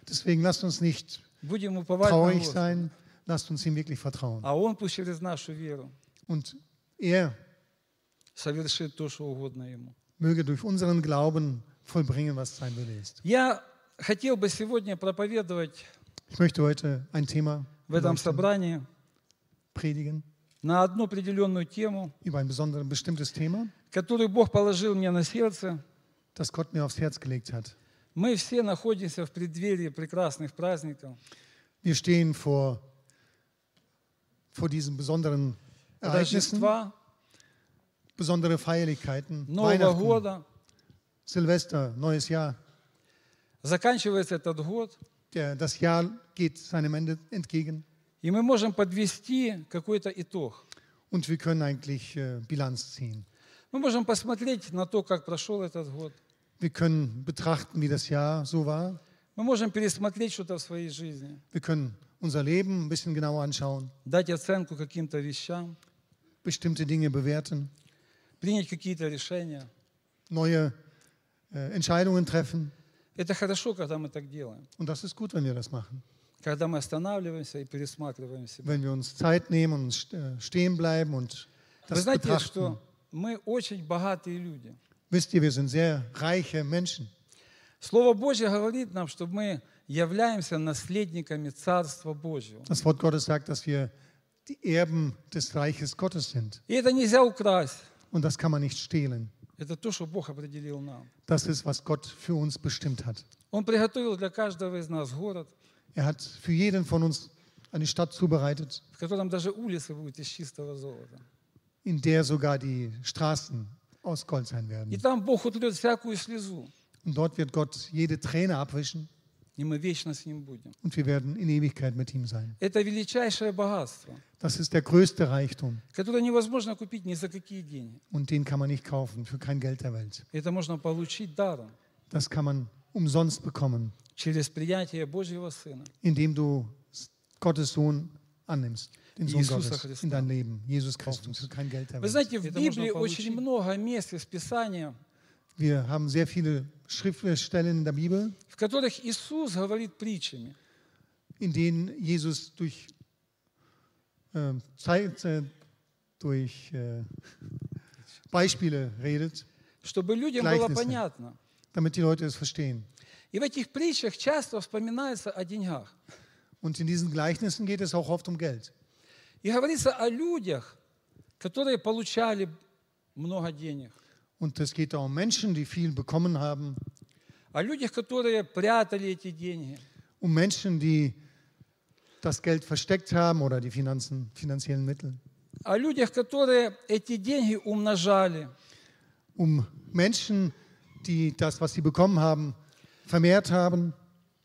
Deswegen 0.09 0.43
lasst 0.43 0.65
uns 0.65 0.81
nicht 0.81 1.21
Будем 1.43 1.77
уповать 1.77 2.11
на 2.11 2.17
traurig 2.17 2.39
Господа. 2.41 2.61
sein, 2.61 2.91
lasst 3.27 3.51
uns 3.51 3.65
ihm 3.65 3.75
wirklich 3.77 3.99
vertrauen. 3.99 4.45
А 4.45 4.55
Он 4.57 4.75
пусть 4.77 4.95
через 4.97 5.21
нашу 5.21 5.53
веру 5.53 5.91
Und 6.27 6.57
er 6.99 7.35
совершит 8.35 8.97
то, 8.97 9.09
что 9.09 9.27
угодно 9.31 9.63
Ему. 9.65 9.95
möge 10.19 10.45
durch 10.45 10.63
unseren 10.65 11.01
Glauben 11.03 11.63
vollbringen, 11.85 12.37
was 12.37 12.57
sein 12.57 12.75
Wille 12.77 12.99
ist. 13.01 13.21
Я 13.23 13.63
хотел 13.99 14.37
бы 14.37 14.49
сегодня 14.49 14.97
проповедовать 14.97 15.85
Ich 16.29 16.39
möchte 16.39 16.63
heute 16.63 17.07
ein 17.13 17.27
Thema 17.27 17.65
в 17.89 17.95
этом 17.95 18.15
beleuchten, 18.17 18.17
собрании 18.19 18.81
predigen 19.75 20.23
На 20.62 20.84
одну 20.84 21.06
определенную 21.06 21.66
тему, 21.66 22.12
über 22.24 22.40
ein 22.40 22.48
besonderes, 22.48 22.88
bestimmtes 22.88 23.32
Thema, 23.32 23.68
которую 23.92 24.30
Бог 24.30 24.52
положил 24.52 24.96
мне 24.96 25.12
на 25.12 25.24
сердце. 25.24 25.80
das 26.36 26.52
Gott 26.52 26.74
mir 26.74 26.84
aufs 26.84 27.00
Herz 27.00 27.20
gelegt 27.20 27.54
hat. 27.54 27.76
Мы 28.14 28.36
все 28.36 28.64
находимся 28.64 29.26
в 29.26 29.32
преддверии 29.32 29.90
прекрасных 29.90 30.54
праздников. 30.54 31.18
Wir 31.84 31.96
stehen 31.96 32.34
vor, 32.34 32.82
vor 34.52 34.70
diesen 34.70 34.98
besonderen 34.98 35.56
Ereignissen, 36.02 36.62
Рождества, 36.62 36.94
besondere 38.18 38.58
Feierlichkeiten, 38.58 39.46
Нового 39.48 39.72
Weihnachten, 39.72 40.00
года. 40.00 40.46
Silvester, 41.26 41.94
neues 41.98 42.30
Jahr. 42.30 42.56
Заканчивается 43.64 44.36
этот 44.36 44.58
год, 44.66 44.98
Der, 45.34 45.56
das 45.56 45.80
Jahr 45.82 46.10
geht 46.34 46.58
seinem 46.58 46.94
Ende 46.94 47.20
entgegen 47.30 47.84
и 48.26 48.32
мы 48.32 48.42
можем 48.42 48.74
подвести 48.74 49.64
какой-то 49.70 50.10
итог. 50.10 50.66
und 51.12 51.30
wir 51.30 51.38
können 51.38 51.62
eigentlich 51.62 52.16
äh, 52.16 52.42
Bilanz 52.48 52.94
ziehen. 52.96 53.24
Мы 53.72 53.78
можем 53.78 54.04
посмотреть 54.04 54.72
на 54.72 54.88
то, 54.88 55.04
как 55.04 55.26
прошел 55.26 55.62
этот 55.62 55.92
год. 55.92 56.12
Wir 56.60 56.72
können 56.72 57.24
betrachten, 57.24 57.80
wie 57.80 57.88
das 57.88 58.10
Jahr 58.10 58.44
so 58.48 58.66
war. 58.66 59.00
Мы 59.36 59.44
можем 59.44 59.70
пересмотреть 59.70 60.34
что-то 60.34 60.58
в 60.58 60.62
своей 60.64 60.90
жизни, 60.90 61.40
Wir 61.52 61.62
können 61.62 61.94
unser 62.20 62.42
Leben 62.42 62.86
ein 62.86 62.90
bisschen 62.90 63.14
genauer 63.14 63.44
anschauen, 63.44 63.92
дать 64.06 64.32
оценку 64.32 64.76
каким-то 64.76 65.20
вещам, 65.20 65.78
bestimmte 66.44 66.88
Dinge 66.88 67.12
bewerten, 67.12 67.70
принять 68.40 68.68
какие-то 68.68 69.08
решения. 69.08 69.70
neue 70.32 70.74
äh, 71.52 71.76
Entscheidungen 71.76 72.26
treffen. 72.26 72.72
Это 73.16 73.36
хорошо, 73.36 73.76
когда 73.76 74.00
мы 74.00 74.10
так 74.10 74.28
делаем. 74.28 74.68
Und 74.80 74.90
das 74.90 75.04
ist 75.04 75.16
gut, 75.16 75.36
wenn 75.36 75.44
wir 75.44 75.54
das 75.54 75.72
machen. 75.72 76.02
Когда 76.46 76.68
мы 76.68 76.78
останавливаемся 76.78 77.58
и 77.58 77.66
пересматриваем 77.66 78.46
себя. 78.48 78.68
Wenn 78.72 78.84
wir 78.84 78.92
uns 78.92 79.16
Zeit 79.16 79.50
nehmen 79.50 79.86
und 79.86 79.92
st- 79.92 80.14
äh, 80.14 80.40
stehen 80.40 80.78
bleiben 80.78 81.16
und 81.16 81.48
Вы 81.90 81.96
das 81.96 82.04
знаете, 82.04 82.22
betrachten. 82.22 82.46
что 82.46 82.82
мы 83.12 83.40
очень 83.46 83.84
bogатые 83.84 84.38
люди. 84.38 84.76
Wisst 85.10 85.34
ihr, 85.34 85.42
wir 85.42 85.52
sind 85.52 85.70
sehr 85.70 86.06
reiche 86.14 86.64
Menschen. 86.64 87.08
Слово 87.80 88.14
Божье 88.14 88.48
говорит 88.50 88.94
нам, 88.94 89.08
что 89.08 89.26
мы 89.26 89.60
являемся 89.88 90.60
наследниками 90.60 91.50
Царства 91.50 92.14
Божьего. 92.14 92.64
Das 92.68 92.86
Wort 92.86 93.00
Gottes 93.00 93.26
sagt, 93.26 93.50
dass 93.50 93.66
wir 93.66 93.90
die 94.48 94.60
Erben 94.64 95.18
des 95.34 95.56
Reiches 95.56 95.98
Gottes 95.98 96.30
sind. 96.30 96.62
И 96.68 96.76
это 96.76 96.92
нельзя 96.92 97.24
украсть. 97.24 97.80
Und 98.12 98.22
das 98.22 98.38
kann 98.38 98.52
man 98.52 98.62
nicht 98.62 98.78
stehlen. 98.78 99.32
Это 99.58 99.76
то, 99.76 99.92
что 99.92 100.06
Бог 100.06 100.30
определил 100.30 100.80
нам. 100.80 101.10
Das 101.26 101.48
ist, 101.48 101.66
was 101.66 101.84
Gott 101.84 102.06
für 102.06 102.36
uns 102.36 102.60
bestimmt 102.60 103.04
hat. 103.04 103.24
Он 103.50 103.66
приготовил 103.66 104.16
для 104.16 104.30
каждого 104.30 104.76
из 104.78 104.90
нас 104.90 105.12
город, 105.12 105.48
Er 105.95 106.05
hat 106.05 106.21
für 106.23 106.53
jeden 106.53 106.85
von 106.85 107.03
uns 107.03 107.31
eine 107.73 107.87
Stadt 107.87 108.13
zubereitet, 108.13 108.83
в 108.93 108.99
котором 108.99 109.29
даже 109.29 109.51
улицы 109.53 109.95
будут 109.95 110.19
из 110.19 110.27
чистого 110.29 110.75
золота. 110.77 111.19
in 111.85 112.01
der 112.01 112.25
sogar 112.25 112.59
die 112.59 112.93
Straßen 113.03 113.67
aus 114.03 114.27
Gold 114.27 114.47
sein 114.47 114.67
И 114.67 114.69
werden. 114.71 115.01
там 115.01 115.25
Бог 115.25 115.45
утрет 115.45 115.75
всякую 115.75 116.17
слезу, 116.17 116.69
Und 117.05 117.17
dort 117.17 117.39
wird 117.39 117.53
Gott 117.53 117.89
jede 117.93 118.19
Träne 118.21 118.59
abwischen 118.59 119.09
и 119.57 119.65
мы 119.65 119.77
вечно 119.79 120.15
с 120.15 120.25
Ним 120.25 120.43
будем. 120.45 120.73
und 120.83 120.97
wir 120.97 121.05
werden 121.07 121.37
in 121.37 121.49
Ewigkeit 121.49 121.95
mit 121.97 122.15
ihm 122.15 122.25
sein. 122.27 122.57
Это 122.61 122.81
величайшее 122.83 123.53
богатство, 123.53 124.15
Das 124.41 124.59
ist 124.59 124.73
der 124.73 124.83
größte 124.83 125.29
Reichtum 125.29 125.81
которое 125.93 126.23
невозможно 126.23 126.75
купить 126.77 127.05
ни 127.05 127.15
за 127.15 127.29
какие 127.29 127.63
деньги. 127.63 128.01
und 128.11 128.31
den 128.31 128.45
kann 128.45 128.59
man 128.59 128.69
nicht 128.71 128.85
kaufen 128.85 129.25
für 129.27 129.39
kein 129.39 129.61
Geld 129.61 129.81
der 129.83 129.93
Welt. 129.93 130.25
Это 130.33 130.51
можно 130.51 130.79
получить 130.79 131.35
даром 131.35 131.71
Das 132.11 132.29
kann 132.31 132.45
man 132.45 132.69
umsonst 132.93 133.43
bekommen, 133.43 133.93
через 134.15 134.49
принятие 134.49 135.07
Божьего 135.07 135.51
Сына. 135.51 135.85
indem 136.03 136.35
du 136.35 136.67
Gottes 137.41 137.73
Sohn 137.73 138.11
annimmst, 138.47 138.91
den 139.17 139.29
Sohn 139.29 139.41
Иисуса 139.41 139.71
Gottes 139.71 139.81
Христа. 139.83 140.05
in 140.05 140.11
dein 140.11 140.29
Leben, 140.29 140.63
Jesus 140.67 140.97
Christus, 140.99 141.39
für 141.39 141.49
kein 141.49 141.69
Geld 141.71 141.91
der 141.91 142.01
Вы 142.01 142.05
Welt. 142.05 142.11
знаете, 142.13 142.39
в 142.39 142.45
Это 142.47 142.59
Библии 142.61 142.91
можно 142.91 143.01
очень 143.01 143.35
получить. 143.35 143.37
много 143.37 143.77
мест 143.77 144.13
из 144.13 144.25
Писания, 144.27 144.95
Wir 145.59 145.87
haben 145.89 146.09
sehr 146.09 146.27
viele 146.27 146.65
Schriftstellen 146.89 147.79
in 147.81 147.85
der 147.85 147.93
Bibel, 147.93 148.33
в 148.49 148.57
которых 148.57 149.05
Иисус 149.05 149.55
говорит 149.55 149.97
притчами. 149.99 150.55
in 151.39 151.53
denen 151.53 151.89
Jesus 151.99 152.53
durch, 152.55 152.87
äh, 154.35 154.55
Zeit, 154.77 155.25
äh, 155.25 155.43
durch 156.19 156.71
äh, 156.73 157.03
Beispiele 158.31 158.93
redet, 159.03 159.45
чтобы 159.83 160.15
людям 160.15 160.45
было 160.45 160.67
Gleichnisse. 160.69 160.75
понятно. 160.85 161.37
damit 161.73 161.97
die 161.97 162.01
Leute 162.03 162.25
es 162.27 162.35
verstehen. 162.37 162.85
И 163.35 163.39
в 163.39 163.43
этих 163.43 163.69
притчах 163.71 164.17
часто 164.17 164.61
вспоминается 164.61 165.31
о 165.31 165.45
деньгах. 165.45 165.95
Und 166.63 166.79
in 166.79 166.87
diesen 166.87 167.11
Gleichnissen 167.11 167.65
geht 167.65 167.81
es 167.81 167.95
auch 167.95 168.09
oft 168.09 168.29
um 168.29 168.37
Geld. 168.37 168.73
И 169.43 169.51
говорится 169.51 169.93
о 169.93 170.09
людях, 170.09 170.77
которые 171.39 171.79
получали 171.79 172.49
много 173.15 173.53
денег, 173.53 173.93
Und 174.39 174.59
es 174.59 174.73
geht 174.73 174.95
da 174.95 174.99
um 174.99 175.13
Menschen, 175.13 175.55
die 175.55 175.67
viel 175.67 175.93
bekommen 175.93 176.39
haben, 176.39 176.77
о 177.53 177.63
людях, 177.63 177.93
которые 177.93 178.45
прятали 178.45 179.09
эти 179.09 179.31
деньги, 179.31 179.79
um 180.21 180.33
Menschen, 180.33 180.79
die 180.79 181.15
das 182.21 182.43
Geld 182.43 182.65
versteckt 182.65 183.13
haben 183.13 183.43
oder 183.43 183.61
die 183.61 183.71
Finanzen, 183.71 184.31
finanziellen 184.35 184.85
Mittel, 184.85 185.15
о 185.65 185.77
людях, 185.77 186.13
которые 186.13 186.77
эти 186.89 187.17
деньги 187.17 187.57
умножали, 187.57 188.49
um 189.37 189.67
Menschen, 189.93 190.53
die 191.07 191.35
das, 191.37 191.61
was 191.61 191.73
sie 191.73 191.81
bekommen 191.81 192.19
haben, 192.19 192.55
vermehrt 193.07 193.51
haben. 193.51 193.93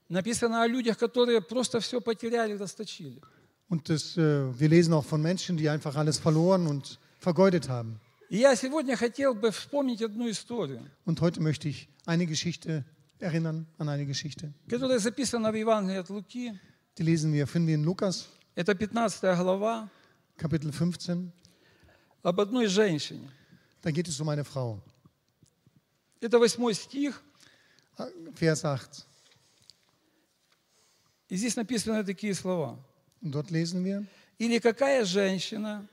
написано 0.09 0.61
о 0.61 0.67
людях, 0.67 0.97
которые 0.97 1.41
просто 1.41 1.79
все 1.79 1.99
потеряли, 2.01 2.53
расточили. 2.53 3.21
Und 3.67 3.89
das, 3.89 4.15
äh, 4.17 4.59
wir 4.59 4.69
lesen 4.69 4.93
auch 4.93 5.05
von 5.05 5.21
Menschen, 5.21 5.57
die 5.57 5.67
einfach 5.69 5.95
alles 5.95 6.19
verloren 6.19 6.67
und 6.67 6.99
vergeudet 7.19 7.67
haben. 7.69 7.99
И 8.29 8.37
я 8.37 8.55
сегодня 8.55 8.95
хотел 8.95 9.33
бы 9.35 9.51
вспомнить 9.51 10.01
одну 10.01 10.29
историю, 10.29 10.81
Und 11.05 11.21
heute 11.21 11.41
möchte 11.41 11.67
ich 11.69 11.87
eine 12.05 12.25
Geschichte 12.25 12.83
erinnern, 13.19 13.65
an 13.77 13.89
eine 13.89 14.05
Geschichte. 14.05 14.51
которая 14.69 14.99
записана 14.99 15.51
в 15.51 15.55
Евангелии 15.55 15.99
от 15.99 16.09
Луки. 16.09 16.53
Die 16.97 17.03
lesen 17.03 17.33
wir, 17.33 17.45
finden 17.47 17.67
wir 17.67 17.75
in 17.75 17.83
Lukas, 17.83 18.27
Это 18.55 18.73
15 18.75 19.21
глава 19.37 19.89
Kapitel 20.37 20.71
15. 20.71 21.31
об 22.23 22.39
одной 22.39 22.67
женщине. 22.67 23.29
Da 23.81 23.91
geht 23.91 24.07
es 24.07 24.19
um 24.19 24.29
eine 24.29 24.43
Frau. 24.43 24.79
Это 26.21 26.39
8 26.39 26.73
стих, 26.75 27.21
Ah, 27.21 27.28
Vers 28.40 28.62
8. 28.62 29.04
и 31.28 31.36
здесь 31.36 31.56
написаны 31.56 32.04
такие 32.04 32.34
слова. 32.34 32.78
Dort 33.22 33.50
lesen 33.50 33.84
wir, 33.84 34.06
Или 34.38 34.58
какая 34.58 35.04
женщина, 35.04 35.86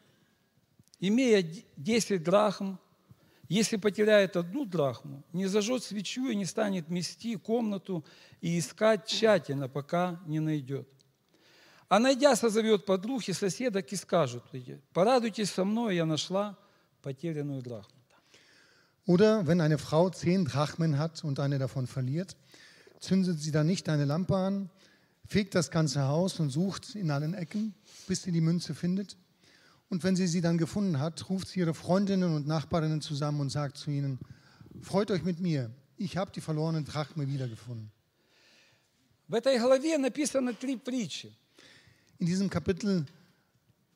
имея 1.00 1.44
д- 1.44 1.64
10 1.76 2.24
драхм, 2.24 2.78
если 3.50 3.78
потеряет 3.78 4.36
одну 4.36 4.66
драхму, 4.66 5.24
не 5.34 5.46
зажжет 5.48 5.84
свечу 5.84 6.28
и 6.30 6.36
не 6.36 6.46
станет 6.46 6.90
мести 6.90 7.36
комнату 7.36 8.04
и 8.42 8.58
искать 8.60 9.06
тщательно, 9.06 9.70
пока 9.70 10.20
не 10.26 10.40
найдет. 10.40 10.88
А 11.90 12.00
найдя, 12.00 12.36
созовет 12.36 12.86
подруг 12.86 13.28
и 13.30 13.34
соседок 13.34 13.92
и 13.94 13.96
скажут, 13.96 14.44
порадуйтесь 14.94 15.52
со 15.52 15.64
мной, 15.64 15.96
я 15.96 16.06
нашла 16.06 16.58
потерянную 17.02 17.62
драхму. 17.62 17.94
Oder 19.07 19.47
wenn 19.47 19.61
eine 19.61 19.79
Frau 19.79 20.11
zehn 20.11 20.45
Drachmen 20.45 20.99
hat 20.99 21.25
und 21.25 21.41
eine 21.41 21.59
davon 21.59 21.87
verliert, 21.87 22.37
zündet 23.01 23.41
sie 23.41 23.51
dann 23.51 23.67
nicht 23.67 23.89
eine 23.89 24.05
Lampe 24.05 24.37
an, 24.37 24.71
fegt 25.27 25.55
das 25.55 25.71
ganze 25.71 26.03
Haus 26.03 26.39
und 26.39 26.51
sucht 26.51 26.95
in 26.95 27.11
allen 27.11 27.35
Ecken, 27.35 27.75
bis 28.07 28.23
sie 28.23 28.33
die 28.33 28.41
Münze 28.41 28.75
findet. 28.75 29.17
Und 29.89 30.05
wenn 30.05 30.17
sie 30.17 30.27
sie 30.27 30.41
dann 30.41 30.57
gefunden 30.57 31.01
hat, 31.01 31.29
ruft 31.29 31.49
sie 31.49 31.61
ihre 31.61 31.75
Freundinnen 31.75 32.35
und 32.35 32.47
Nachbarinnen 32.47 33.01
zusammen 33.01 33.41
und 33.41 33.51
sagt 33.51 33.77
zu 33.77 33.91
ihnen, 33.91 34.19
freut 34.81 35.11
euch 35.11 35.23
mit 35.23 35.41
mir, 35.41 35.71
ich 35.97 36.17
habe 36.17 36.31
die 36.33 36.41
verlorene 36.41 36.83
Drachme 36.83 37.29
wiedergefunden. 37.29 37.91
В 39.29 39.35
этой 39.35 39.59
главе 39.59 39.97
написано 39.97 40.53
три 40.53 40.77
притчи. 40.77 41.33
In 42.19 42.27
diesem 42.27 42.51
Kapitel 42.51 43.07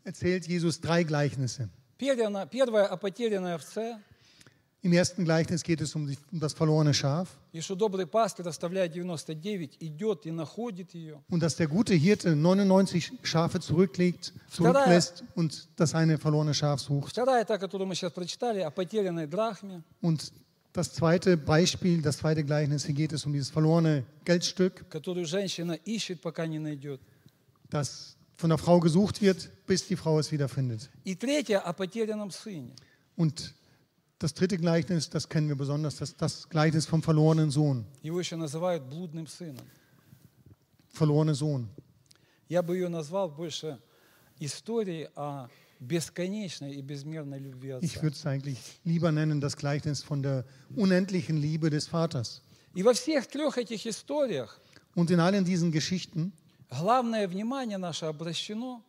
erzählt 0.03 0.47
Jesus 0.47 0.81
drei 0.81 1.03
Gleichnisse. 1.05 1.69
Первое, 1.99 2.47
первое 2.47 2.87
о 2.87 2.97
потерянной 2.97 3.55
овце, 3.55 4.01
im 4.84 4.94
ersten 4.94 5.26
Gleichnis 5.26 5.62
geht 5.62 5.80
es 5.80 5.94
um, 5.94 6.08
die, 6.08 6.18
um 6.32 6.40
das 6.40 6.54
verlorene 6.54 6.92
Schaf. 6.94 7.38
Und 11.30 11.44
dass 11.44 11.56
der 11.56 11.68
gute 11.68 11.94
Hirte 11.94 12.36
99 12.36 13.12
Schafe 13.22 13.60
zurücklegt, 13.60 14.34
zurücklässt 14.50 15.24
und 15.36 15.68
das 15.76 15.94
eine 15.94 16.18
verlorene 16.18 16.56
Schaf 16.56 16.80
sucht. 16.80 17.16
Und 20.02 20.32
das 20.74 20.94
zweite 20.94 21.38
Beispiel, 21.38 22.02
das 22.02 22.18
zweite 22.18 22.44
Gleichnis, 22.44 22.86
hier 22.86 22.96
geht 22.96 23.14
es 23.14 23.26
um 23.26 23.34
dieses 23.34 23.50
verlorene 23.52 24.04
Geldstück, 24.26 24.90
das 27.70 28.16
von 28.36 28.50
der 28.50 28.58
Frau 28.58 28.80
gesucht 28.80 29.22
wird, 29.22 29.52
bis 29.68 29.86
die 29.88 29.96
Frau 29.96 30.18
es 30.18 30.32
wiederfindet. 30.32 30.90
Und 33.16 33.36
das 33.44 33.61
das 34.21 34.33
dritte 34.33 34.57
Gleichnis, 34.57 35.11
das 35.11 35.29
kennen 35.29 35.49
wir 35.49 35.57
besonders, 35.57 35.97
das, 35.97 36.17
das 36.17 36.49
Gleichnis 36.49 36.87
vom 36.87 37.03
verlorenen 37.03 37.51
Sohn. 37.51 37.85
Его 38.03 38.19
еще 38.19 38.37
называют 38.37 38.85
блудным 38.85 39.27
сыном. 39.27 39.65
Verlorene 40.89 41.35
Sohn. 41.35 41.69
Я 42.49 42.63
бы 42.63 42.77
ее 42.77 42.89
назвал 42.89 43.29
больше 43.29 43.79
историей 44.39 45.09
о 45.17 45.49
бесконечной 45.81 46.75
и 46.77 46.83
безмерной 46.83 47.39
любви 47.39 47.75
Ich 47.83 47.97
отца. 47.97 48.03
würde 48.03 48.17
es 48.17 48.25
eigentlich 48.27 48.59
lieber 48.85 49.13
nennen, 49.13 49.41
das 49.41 49.57
Gleichnis 49.57 50.03
von 50.03 50.23
der 50.23 50.45
unendlichen 50.75 51.37
Liebe 51.37 51.69
des 51.71 51.87
Vaters. 51.87 52.41
И 52.75 52.83
во 52.83 52.93
всех 52.95 53.27
трех 53.27 53.59
этих 53.59 53.87
историях 53.87 54.61
Und 54.95 55.11
in 55.11 55.21
allen 55.21 55.45
diesen 55.45 55.71
Geschichten 55.73 56.33
главное 56.71 57.29
внимание 57.29 57.77
наше 57.79 58.07
обращено 58.07 58.83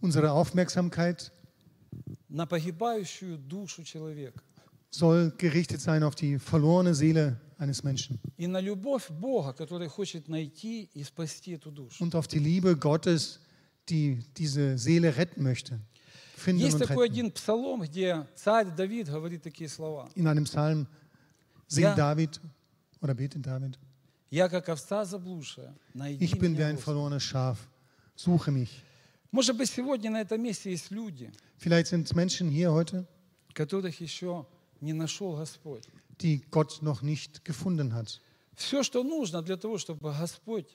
unsere 0.00 0.30
Aufmerksamkeit 0.32 1.32
soll 4.90 5.32
gerichtet 5.36 5.80
sein 5.80 6.02
auf 6.02 6.14
die 6.14 6.38
verlorene 6.38 6.94
Seele 6.94 7.40
eines 7.58 7.82
Menschen 7.82 8.18
и 8.36 8.46
на 8.46 8.60
любовь 8.60 9.08
Бога, 9.10 9.52
который 9.52 9.88
хочет 9.88 10.28
найти 10.28 10.88
и 10.94 11.02
спасти 11.04 11.52
эту 11.52 11.70
душу. 11.70 12.02
und 12.02 12.14
auf 12.14 12.26
die 12.28 12.38
Liebe 12.38 12.76
Gottes, 12.76 13.40
die 13.88 14.22
diese 14.36 14.76
Seele 14.78 15.16
retten 15.16 15.42
möchte. 15.42 15.80
Finden 16.36 16.62
Есть 16.62 16.74
und 16.74 16.86
такой 16.86 17.08
retten. 17.08 17.12
один 17.12 17.32
псалом, 17.32 17.82
где 17.82 18.26
царь 18.34 18.66
Давид 18.76 19.08
говорит 19.08 19.42
такие 19.42 19.68
слова. 19.68 20.10
In 20.14 20.26
einem 20.26 20.44
Psalm 20.44 20.86
singt 21.66 21.88
Ja. 21.88 21.94
David 21.94 22.40
oder 23.00 23.14
betet 23.14 23.44
David: 23.46 23.78
«Я, 24.30 24.48
как 24.48 24.68
овца 24.68 25.04
заблудшая, 25.04 25.74
найди 25.94 26.24
Ich 26.24 26.32
bin 26.38 26.52
wie 26.52 26.56
меня, 26.58 26.66
ein 26.68 26.76
Господи». 26.76 26.84
verlorenes 26.84 27.22
Schaf, 27.22 27.58
suche 28.16 28.50
mich. 28.50 28.82
Может 29.31 29.55
быть, 29.57 29.69
сегодня 29.69 30.11
на 30.11 30.21
этом 30.21 30.41
месте 30.41 30.71
есть 30.71 30.91
люди, 30.91 31.31
Vielleicht 31.57 31.87
sind 31.87 32.13
Menschen 32.15 32.49
hier 32.49 32.71
heute, 32.71 33.05
которых 33.53 33.99
еще 34.01 34.45
не 34.81 34.93
нашел 34.93 35.35
Господь. 35.37 35.87
die 36.21 36.41
Gott 36.51 36.81
noch 36.81 37.01
nicht 37.01 37.43
gefunden 37.45 37.93
hat. 37.93 38.19
Все, 38.55 38.83
что 38.83 39.03
нужно 39.03 39.41
для 39.41 39.57
того, 39.57 39.77
чтобы 39.77 40.11
Господь 40.13 40.67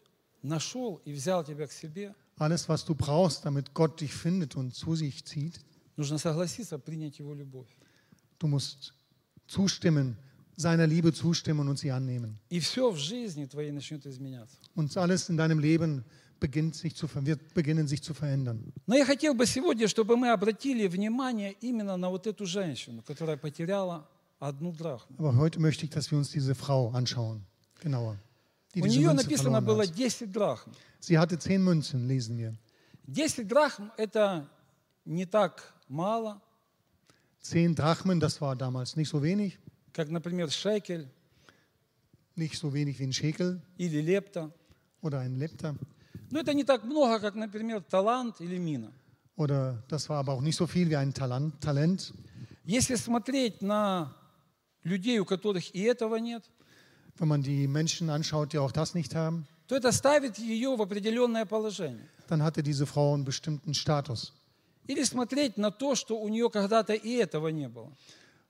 нашел 0.42 1.00
и 1.04 1.12
взял 1.12 1.44
тебя 1.44 1.66
к 1.66 1.72
себе, 1.72 2.14
Alles, 2.38 2.68
was 2.68 2.84
du 2.84 2.94
brauchst, 2.94 3.44
damit 3.44 3.72
Gott 3.74 4.00
dich 4.00 4.12
findet 4.12 4.56
und 4.56 4.74
zu 4.74 4.94
sich 4.94 5.24
zieht, 5.24 5.60
нужно 5.96 6.18
согласиться 6.18 6.78
принять 6.78 7.18
Его 7.18 7.34
любовь. 7.34 7.68
du 8.38 8.46
musst 8.46 8.92
zustimmen, 9.46 10.16
seiner 10.56 10.86
Liebe 10.86 11.12
zustimmen 11.12 11.68
und 11.68 11.78
sie 11.78 11.90
annehmen. 11.90 12.38
И 12.50 12.60
все 12.60 12.90
в 12.90 12.96
жизни 12.96 13.44
твоей 13.46 13.70
начнет 13.70 14.06
изменяться. 14.06 14.56
Und 14.74 14.96
alles 14.96 15.28
in 15.28 15.36
deinem 15.36 15.58
Leben 15.58 16.04
beginnt 16.39 16.75
sich 16.75 16.95
zu, 16.95 17.07
ver- 17.07 17.25
wird 17.25 17.53
beginnen, 17.53 17.87
sich 17.87 18.01
zu 18.01 18.13
verändern. 18.13 18.73
Но 18.87 18.95
я 18.95 19.05
хотел 19.05 19.33
бы 19.33 19.45
сегодня, 19.45 19.87
чтобы 19.87 20.17
мы 20.17 20.29
обратили 20.31 20.87
внимание 20.87 21.53
именно 21.61 21.97
на 21.97 22.09
вот 22.09 22.25
эту 22.27 22.45
женщину, 22.45 23.01
которая 23.03 23.37
потеряла 23.37 24.07
одну 24.39 24.71
драхму. 24.71 25.15
Aber 25.19 25.35
heute 25.37 25.59
möchte 25.59 25.85
ich, 25.85 25.91
dass 25.91 26.09
wir 26.11 26.17
uns 26.17 26.31
diese 26.31 26.55
Frau 26.55 26.89
anschauen, 26.91 27.43
genauer. 27.81 28.17
Die 28.73 28.81
У 28.81 28.85
diese 28.85 28.97
нее 28.99 29.07
Münze 29.09 29.23
написано 29.23 29.61
verloren 29.61 29.65
было 29.65 29.83
hat. 29.83 29.95
10 29.95 30.31
драхм. 30.31 30.71
Sie 30.99 31.17
hatte 31.17 31.37
zehn 31.37 31.63
Münzen, 31.63 32.07
lesen 32.07 32.37
wir. 32.37 32.55
10 33.13 33.47
драхм – 33.47 33.97
это 33.97 34.47
не 35.05 35.25
так 35.25 35.61
мало, 35.87 36.41
Zehn 37.41 37.73
Drachmen, 37.75 38.19
das 38.19 38.39
war 38.39 38.55
damals 38.55 38.95
nicht 38.95 39.09
so 39.09 39.21
wenig, 39.23 39.57
как, 39.93 40.09
например, 40.11 40.49
шекель 40.51 41.07
nicht 42.35 42.55
so 42.57 42.71
wenig 42.73 42.99
wie 42.99 43.03
ein 43.05 43.13
Schekel 43.13 43.61
или 43.77 43.99
лепта. 44.01 44.51
oder 45.01 45.19
ein 45.19 45.35
Lepter. 45.35 45.75
Но 46.30 46.40
это 46.40 46.54
не 46.54 46.64
так 46.64 46.84
много, 46.84 47.20
как, 47.20 47.34
например, 47.34 47.82
талант 47.82 48.40
или 48.40 48.58
мина. 48.58 48.92
Oder 49.36 49.82
das 49.88 50.08
war 50.08 50.18
aber 50.18 50.32
auch 50.32 50.40
nicht 50.40 50.56
so 50.56 50.66
viel 50.66 50.88
wie 50.88 50.96
ein 50.96 51.12
Talent. 51.12 51.60
Talent. 51.60 52.12
Если 52.64 52.94
смотреть 52.96 53.60
на 53.62 54.14
людей, 54.82 55.18
у 55.20 55.24
которых 55.24 55.74
и 55.74 55.82
этого 55.82 56.16
нет, 56.16 56.44
Wenn 57.18 57.28
man 57.28 57.42
die 57.42 57.66
Menschen 57.66 58.10
anschaut, 58.10 58.52
die 58.52 58.58
auch 58.58 58.72
das 58.72 58.94
nicht 58.94 59.14
haben, 59.14 59.46
то 59.68 59.74
это 59.76 59.90
ставит 59.92 60.38
ее 60.38 60.76
в 60.76 60.82
определенное 60.82 61.44
положение. 61.46 62.06
dann 62.28 62.42
hatte 62.42 62.62
diese 62.62 62.86
Frau 62.86 63.14
einen 63.14 63.24
bestimmten 63.24 63.72
Status. 63.74 64.32
Или 64.86 65.02
смотреть 65.02 65.56
на 65.56 65.70
то, 65.70 65.94
что 65.94 66.18
у 66.20 66.28
нее 66.28 66.48
когда-то 66.50 66.94
и 66.94 67.14
этого 67.16 67.48
не 67.48 67.68
было. 67.68 67.92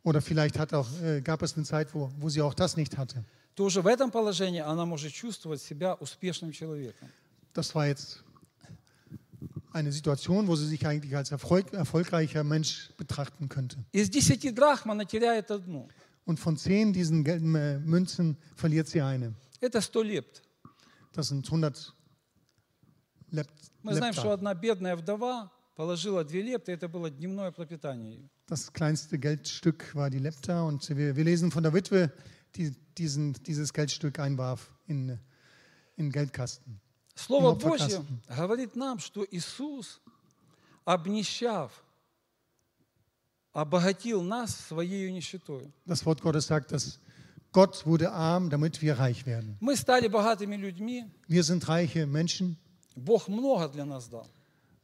Oder 0.05 0.21
vielleicht 0.21 0.57
hat 0.59 0.73
auch, 0.73 0.87
äh, 1.03 1.21
gab 1.21 1.43
es 1.43 1.57
eine 1.57 1.65
Zeit, 1.65 1.93
wo, 1.95 2.11
wo 2.19 2.29
sie 2.29 2.41
auch 2.43 2.55
das 2.55 2.77
nicht 2.77 2.97
hatte. 2.97 3.25
То 3.57 3.65
уже 3.65 3.81
в 3.83 3.87
этом 3.87 4.11
положении 4.11 4.61
она 4.61 4.85
может 4.85 5.13
чувствовать 5.13 5.63
себя 5.63 5.95
успешным 5.95 6.53
человеком. 6.53 7.09
Das 7.56 7.76
war 7.76 7.88
jetzt 7.88 8.24
eine 9.74 9.92
Situation, 9.92 10.48
wo 10.48 10.56
sie 10.56 10.68
sich 10.68 10.86
eigentlich 10.86 11.16
als 11.16 11.32
erfolg, 11.32 11.74
erfolgreicher 11.74 12.44
Mensch 12.44 12.92
betrachten 12.98 13.50
könnte. 13.50 13.78
Из 13.92 14.10
10 14.10 14.54
драхм 14.56 14.92
она 14.92 15.06
теряет 15.06 15.52
одну. 15.52 15.88
Und 16.26 16.40
von 16.40 16.56
zehn 16.56 16.94
diesen 16.94 17.24
gelben 17.24 17.56
äh, 17.56 17.80
Münzen 17.80 18.38
verliert 18.56 18.88
sie 18.88 19.02
eine. 19.02 19.34
Это 19.60 19.80
100 19.80 20.06
лепт. 20.06 20.42
Das 21.14 21.28
sind 21.30 21.46
100 21.46 21.94
Lep 23.32 23.48
Мы 23.84 23.96
знаем, 23.96 24.14
что 24.14 24.24
Lepta. 24.24 24.34
одна 24.34 24.54
бедная 24.54 24.96
вдова 24.96 25.52
положила 25.76 26.24
две 26.24 26.42
лепты, 26.42 26.74
это 26.74 26.88
было 26.88 27.10
дневное 27.10 27.52
пропитание 27.52 28.16
ее. 28.16 28.30
Das 28.48 28.72
kleinste 28.72 29.18
Geldstück 29.18 29.96
war 29.96 30.10
die 30.10 30.20
Lepta 30.20 30.64
und 30.64 30.88
wir, 30.90 31.16
wir 31.16 31.24
lesen 31.24 31.52
von 31.52 31.64
der 31.64 31.74
Witwe, 31.74 32.12
die 32.56 32.76
diesen, 32.98 33.34
dieses 33.44 33.74
Geldstück 33.74 34.20
einwarf 34.20 34.72
in, 34.86 35.10
in 35.96 36.08
den 36.08 36.12
Geldkasten. 36.12 36.82
Слово 37.17 37.53
Им 37.53 37.59
Божье 37.59 38.05
говорит 38.29 38.77
нам, 38.77 38.99
что 39.01 39.27
Иисус, 39.29 40.01
обнищав, 40.85 41.73
обогатил 43.53 44.23
нас 44.23 44.55
своей 44.55 45.11
нищетой. 45.11 45.73
Das 45.87 46.05
Wort 46.05 46.21
Gottes 46.23 46.47
sagt, 46.47 46.73
dass 46.73 46.99
Gott 47.53 47.87
wurde 47.87 48.13
arm, 48.13 48.51
damit 48.51 48.83
wir 48.83 48.99
reich 48.99 49.25
werden. 49.25 49.57
Мы 49.61 49.77
стали 49.77 50.09
богатыми 50.09 50.57
людьми, 50.57 51.05
Wir 51.27 51.43
sind 51.43 51.67
reiche 51.67 52.07
Menschen, 52.07 52.57
Бог 52.95 53.29
много 53.29 53.69
для 53.71 53.85
нас 53.87 54.09
дал. 54.09 54.27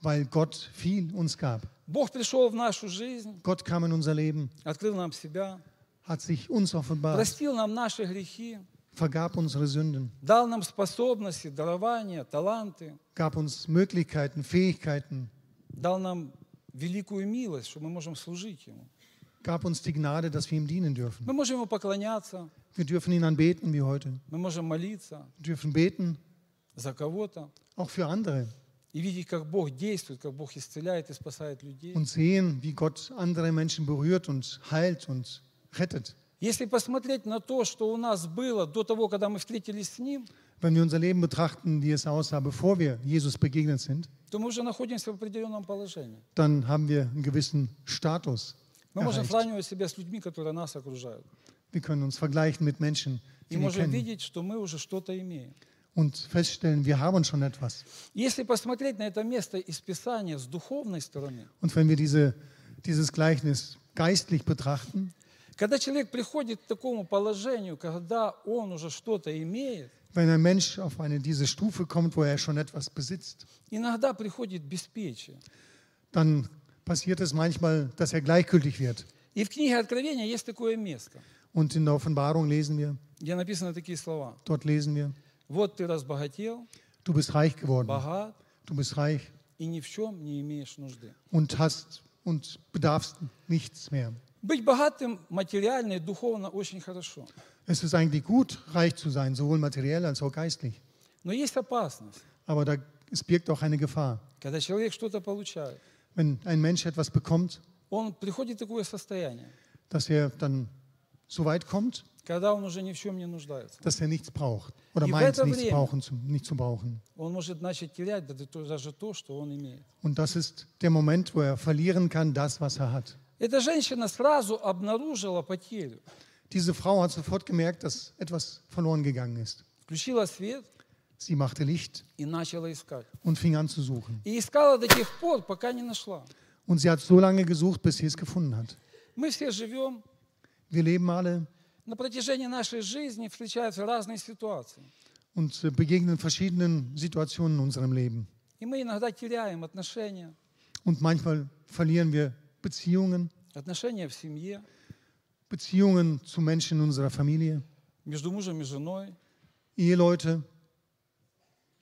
weil 0.00 0.24
Gott 0.24 0.70
viel 0.74 1.14
uns 1.14 1.36
gab. 1.36 1.60
Бог 1.86 2.10
пришел 2.10 2.48
в 2.48 2.54
нашу 2.54 2.88
жизнь, 2.88 3.40
Gott 3.42 3.64
kam 3.64 3.84
in 3.84 3.92
unser 3.92 4.14
Leben, 4.14 4.48
открыл 4.64 4.94
нам 4.94 5.12
себя, 5.12 5.60
hat 6.08 6.22
sich 6.22 6.48
uns 6.48 6.74
offenbart, 6.74 7.16
простил 7.16 7.54
нам 7.54 7.74
наши 7.74 8.04
грехи, 8.06 8.58
vergab 8.93 9.37
unsere 9.37 9.67
Sünden, 9.67 10.11
дал 10.21 10.47
нам 10.47 10.63
способности, 10.63 11.49
дарования, 11.49 12.23
таланты, 12.23 12.97
gab 13.15 13.35
uns 13.35 13.67
Möglichkeiten, 13.67 14.43
Fähigkeiten, 14.43 15.29
дал 15.69 15.99
нам 15.99 16.31
великую 16.73 17.27
милость, 17.27 17.69
что 17.69 17.79
мы 17.79 17.89
можем 17.89 18.15
служить 18.15 18.65
Ему. 18.67 18.87
gab 19.43 19.63
uns 19.65 19.81
die 19.81 19.93
Gnade, 19.93 20.29
dass 20.31 20.49
wir 20.51 20.57
ihm 20.57 20.67
dienen 20.67 20.93
dürfen. 20.95 21.25
Мы 21.25 21.33
можем 21.33 21.57
Ему 21.57 21.65
поклоняться, 21.67 22.49
Wir 22.75 22.85
dürfen 22.85 23.11
ihn 23.13 23.23
anbeten 23.23 23.71
wie 23.73 23.81
heute. 23.81 24.19
мы 24.29 24.37
можем 24.37 24.65
молиться 24.65 25.25
Wir 25.37 25.55
dürfen 25.55 25.73
beten, 25.73 26.17
за 26.75 26.93
кого-то. 26.93 27.49
auch 27.75 27.89
für 27.89 28.05
andere. 28.07 28.47
и 28.93 28.99
видеть, 29.01 29.27
как 29.27 29.45
Бог 29.49 29.69
действует, 29.75 30.21
как 30.21 30.33
Бог 30.33 30.55
исцеляет 30.55 31.09
и 31.09 31.13
спасает 31.13 31.61
людей. 31.61 31.93
und 31.93 32.07
sehen, 32.07 32.61
wie 32.63 32.73
Gott 32.73 33.11
andere 33.15 33.51
Menschen 33.51 33.85
berührt 33.85 34.27
und 34.27 34.59
heilt 34.71 35.07
und 35.07 35.43
rettet. 35.73 36.15
Если 36.42 36.64
посмотреть 36.66 37.24
на 37.24 37.38
то, 37.38 37.64
что 37.64 37.92
у 37.92 37.96
нас 37.96 38.26
было 38.26 38.66
до 38.66 38.82
того, 38.82 39.08
когда 39.08 39.28
мы 39.28 39.38
встретились 39.38 39.88
с 39.90 39.98
Ним, 40.00 40.26
Wenn 40.60 40.74
wir 40.74 40.82
unser 40.82 40.98
Leben 40.98 41.20
betrachten, 41.20 41.80
wie 41.82 41.90
es 41.92 42.04
aussah, 42.06 42.40
bevor 42.40 42.78
wir 42.80 42.98
Jesus 43.04 43.38
begegnet 43.38 43.80
sind, 43.80 44.08
то 44.30 44.38
мы 44.40 44.48
уже 44.48 44.62
находимся 44.64 45.12
в 45.12 45.14
определенном 45.14 45.64
положении. 45.64 46.20
dann 46.34 46.66
haben 46.66 46.88
wir 46.88 47.02
einen 47.14 47.22
gewissen 47.22 47.68
Status 47.84 48.56
Мы 48.92 49.02
можем 49.02 49.22
erreicht. 49.24 49.30
сравнивать 49.30 49.66
себя 49.66 49.86
с 49.88 49.96
людьми, 49.96 50.20
которые 50.20 50.52
нас 50.52 50.74
окружают. 50.74 51.24
Wir 51.72 51.80
können 51.80 52.02
uns 52.02 52.18
vergleichen 52.18 52.64
mit 52.66 52.80
Menschen, 52.80 53.20
И 53.48 53.54
die 53.54 53.58
wir 53.58 53.60
можем 53.62 53.82
kennen 53.84 53.92
видеть, 53.92 54.20
что 54.22 54.42
мы 54.42 54.58
уже 54.58 54.78
что-то 54.78 55.16
имеем. 55.16 55.54
und 55.94 56.16
feststellen, 56.16 56.84
wir 56.84 56.98
haben 56.98 57.22
schon 57.22 57.42
etwas. 57.42 57.84
Если 58.14 58.42
посмотреть 58.42 58.98
на 58.98 59.06
это 59.06 59.22
место 59.22 59.58
из 59.58 59.80
Писания 59.80 60.38
с 60.38 60.46
духовной 60.46 61.00
стороны, 61.02 61.46
Und 61.60 61.74
wenn 61.76 61.88
wir 61.88 61.96
diese, 61.96 62.34
dieses 62.84 63.12
Gleichnis 63.12 63.78
geistlich 63.94 64.44
betrachten, 64.44 65.12
когда 65.62 65.78
человек 65.78 66.10
приходит 66.10 66.60
к 66.60 66.66
такому 66.66 67.06
положению, 67.06 67.76
когда 67.76 68.30
он 68.44 68.72
уже 68.72 68.90
что-то 68.90 69.30
имеет, 69.42 69.90
wenn 70.12 70.28
ein 70.28 70.42
Mensch 70.42 70.78
auf 70.80 70.98
eine 71.00 71.20
diese 71.20 71.46
Stufe 71.46 71.86
kommt, 71.86 72.16
wo 72.16 72.22
er 72.24 72.36
schon 72.36 72.58
etwas 72.58 72.90
besitzt, 72.90 73.46
иногда 73.70 74.12
приходит 74.12 74.62
беспечие. 74.64 75.38
dann 76.10 76.48
passiert 76.84 77.20
es 77.20 77.32
manchmal, 77.32 77.90
dass 77.96 78.12
er 78.12 78.20
gleichgültig 78.22 78.80
wird. 78.80 79.06
И 79.34 79.44
в 79.44 79.50
книге 79.50 79.78
Откровения 79.78 80.26
есть 80.26 80.44
такое 80.44 80.76
место, 80.76 81.20
Und 81.54 81.76
in 81.76 81.84
der 81.84 81.94
Offenbarung 81.94 82.48
lesen 82.48 82.76
wir, 82.76 82.96
где 83.20 83.36
написаны 83.36 83.72
такие 83.72 83.96
слова. 83.96 84.36
dort 84.44 84.64
lesen 84.64 84.96
wir, 84.96 85.12
Вот 85.48 85.76
ты 85.76 85.86
разбогател, 85.86 86.66
du 87.04 87.12
bist 87.14 87.34
reich 87.34 87.54
geworden, 87.56 87.86
богат 87.86 88.34
du 88.66 88.74
bist 88.74 88.96
reich 88.96 89.20
и 89.58 89.66
ни 89.66 89.80
в 89.80 89.88
чем 89.88 90.24
не 90.24 90.40
имеешь 90.40 90.76
нужды. 90.76 91.14
und 91.30 91.56
hast 91.60 92.02
und 92.24 92.58
bedarfst 92.72 93.14
nichts 93.46 93.92
mehr. 93.92 94.12
Быть 94.41 94.63
богатым 94.63 95.19
материально 95.29 95.93
и 95.93 95.99
духовно 95.99 96.49
очень 96.49 96.79
хорошо. 96.81 97.27
Es 97.67 97.83
ist 97.83 97.93
eigentlich 97.93 98.23
gut, 98.23 98.59
reich 98.73 98.95
zu 98.95 99.09
sein, 99.09 99.35
sowohl 99.35 99.57
materiell 99.59 100.05
als 100.05 100.21
auch 100.21 100.31
geistlich. 100.31 100.79
Но 101.23 101.33
есть 101.33 101.57
опасность, 101.57 102.21
Aber 102.45 102.63
da, 102.63 102.77
es 103.11 103.23
birgt 103.23 103.49
auch 103.49 103.61
eine 103.61 103.77
Gefahr. 103.77 104.19
когда 104.39 104.59
человек 104.59 104.93
что-то 104.93 105.19
получает. 105.21 105.79
Wenn 106.15 106.39
ein 106.45 106.61
Mensch 106.61 106.85
etwas 106.85 107.09
bekommt, 107.11 107.59
Он 107.89 108.13
приходит 108.13 108.57
в 108.57 108.59
такое 108.59 108.83
состояние, 108.83 109.49
dass 109.89 110.09
er 110.09 110.29
dann 110.29 110.67
so 111.27 111.43
weit 111.45 111.65
kommt, 111.67 112.03
когда 112.25 112.53
он 112.53 112.63
уже 112.63 112.81
ни 112.81 112.91
в 112.93 112.97
чем 112.97 113.17
не 113.17 113.25
нуждается. 113.27 113.81
dass 113.83 113.99
er 114.01 114.07
nichts 114.07 114.29
braucht 114.31 114.73
oder 114.93 115.05
И 115.07 115.09
в 115.09 115.13
meint, 115.13 115.27
это 115.37 115.45
nichts 115.45 115.57
время- 115.59 115.71
brauchen 115.71 116.01
zu, 116.01 116.15
nicht 116.15 116.45
zu 116.45 116.55
brauchen. 116.55 117.01
Он 117.17 117.33
может 117.33 117.61
начать 117.61 117.93
терять 117.93 118.25
даже 118.27 118.45
то- 118.47 118.65
даже 118.65 118.91
то, 118.93 119.13
что 119.13 119.37
он 119.39 119.51
имеет. 119.55 119.83
Und 120.03 120.17
das 120.17 120.35
ist 120.37 120.67
der 120.81 120.89
Moment, 120.89 121.33
wo 121.35 121.41
er 121.41 121.57
verlieren 121.57 122.07
kann, 122.09 122.33
das, 122.33 122.59
was 122.61 122.77
er 122.77 122.91
hat. 122.93 123.17
Эта 123.41 123.59
женщина 123.61 124.07
сразу 124.07 124.55
обнаружила 124.63 125.41
потерю. 125.41 125.99
Diese 126.51 126.73
Frau 126.73 127.01
hat 127.01 127.11
sofort 127.11 127.45
gemerkt, 127.45 127.83
dass 127.83 128.13
etwas 128.17 128.61
verloren 128.69 129.03
gegangen 129.03 129.37
ist. 129.37 129.63
Включила 129.81 130.25
свет 130.25 130.65
Sie 131.19 131.35
machte 131.35 131.63
Licht 131.63 132.03
и 132.17 132.25
начала 132.25 132.71
искать. 132.71 133.05
und 133.23 133.37
fing 133.37 133.55
an 133.55 133.67
zu 133.67 133.81
suchen. 133.81 134.21
И 134.23 134.37
искала 134.37 134.77
до 134.77 134.87
тех 134.87 135.09
пор, 135.19 135.41
пока 135.41 135.71
не 135.73 135.81
нашла. 135.81 136.23
Und 136.67 136.79
sie 136.79 136.89
hat 136.89 136.99
so 137.01 137.19
lange 137.19 137.43
gesucht, 137.45 137.81
bis 137.81 137.97
sie 137.97 138.05
es 138.05 138.15
gefunden 138.15 138.55
hat. 138.55 138.75
Мы 139.15 139.29
все 139.31 139.51
живем, 139.51 140.03
Wir 140.69 140.83
leben 140.83 141.09
alle 141.09 141.47
на 141.85 141.95
протяжении 141.95 142.45
нашей 142.47 142.81
жизни 142.81 143.27
встречаются 143.29 143.85
разные 143.85 144.17
ситуации. 144.17 144.83
und 145.35 145.63
äh, 145.63 145.69
begegnen 145.71 146.17
verschiedenen 146.17 146.95
Situationen 146.97 147.57
in 147.57 147.63
unserem 147.63 147.93
Leben. 147.93 148.27
И 148.59 148.65
мы 148.65 148.81
иногда 148.81 149.11
теряем 149.11 149.63
отношения, 149.63 150.33
Und 150.85 151.01
manchmal 151.01 151.47
verlieren 151.67 152.11
wir 152.13 152.33
Beziehungen, 152.61 153.29
отношения 153.53 154.07
в 154.07 154.13
семье, 154.13 154.63
Beziehungen 155.49 156.19
zu 156.23 156.41
Menschen 156.41 156.79
in 156.79 156.83
unserer 156.83 157.09
Familie, 157.09 157.61
между 158.05 158.31
мужем 158.31 158.59
и 158.61 158.63
женой, 158.63 159.13
Eheleute, 159.77 160.43